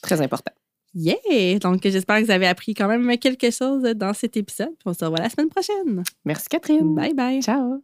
très 0.01 0.19
important. 0.21 0.51
Yeah! 0.95 1.59
Donc, 1.59 1.81
j'espère 1.83 2.19
que 2.19 2.25
vous 2.25 2.31
avez 2.31 2.47
appris 2.47 2.73
quand 2.73 2.87
même 2.87 3.17
quelque 3.17 3.51
chose 3.51 3.83
dans 3.83 4.13
cet 4.13 4.37
épisode. 4.37 4.73
on 4.85 4.93
se 4.93 5.05
revoit 5.05 5.19
la 5.19 5.29
semaine 5.29 5.49
prochaine. 5.49 6.03
Merci, 6.25 6.47
Catherine. 6.49 6.95
Bye 6.95 7.13
bye. 7.13 7.41
Ciao. 7.41 7.83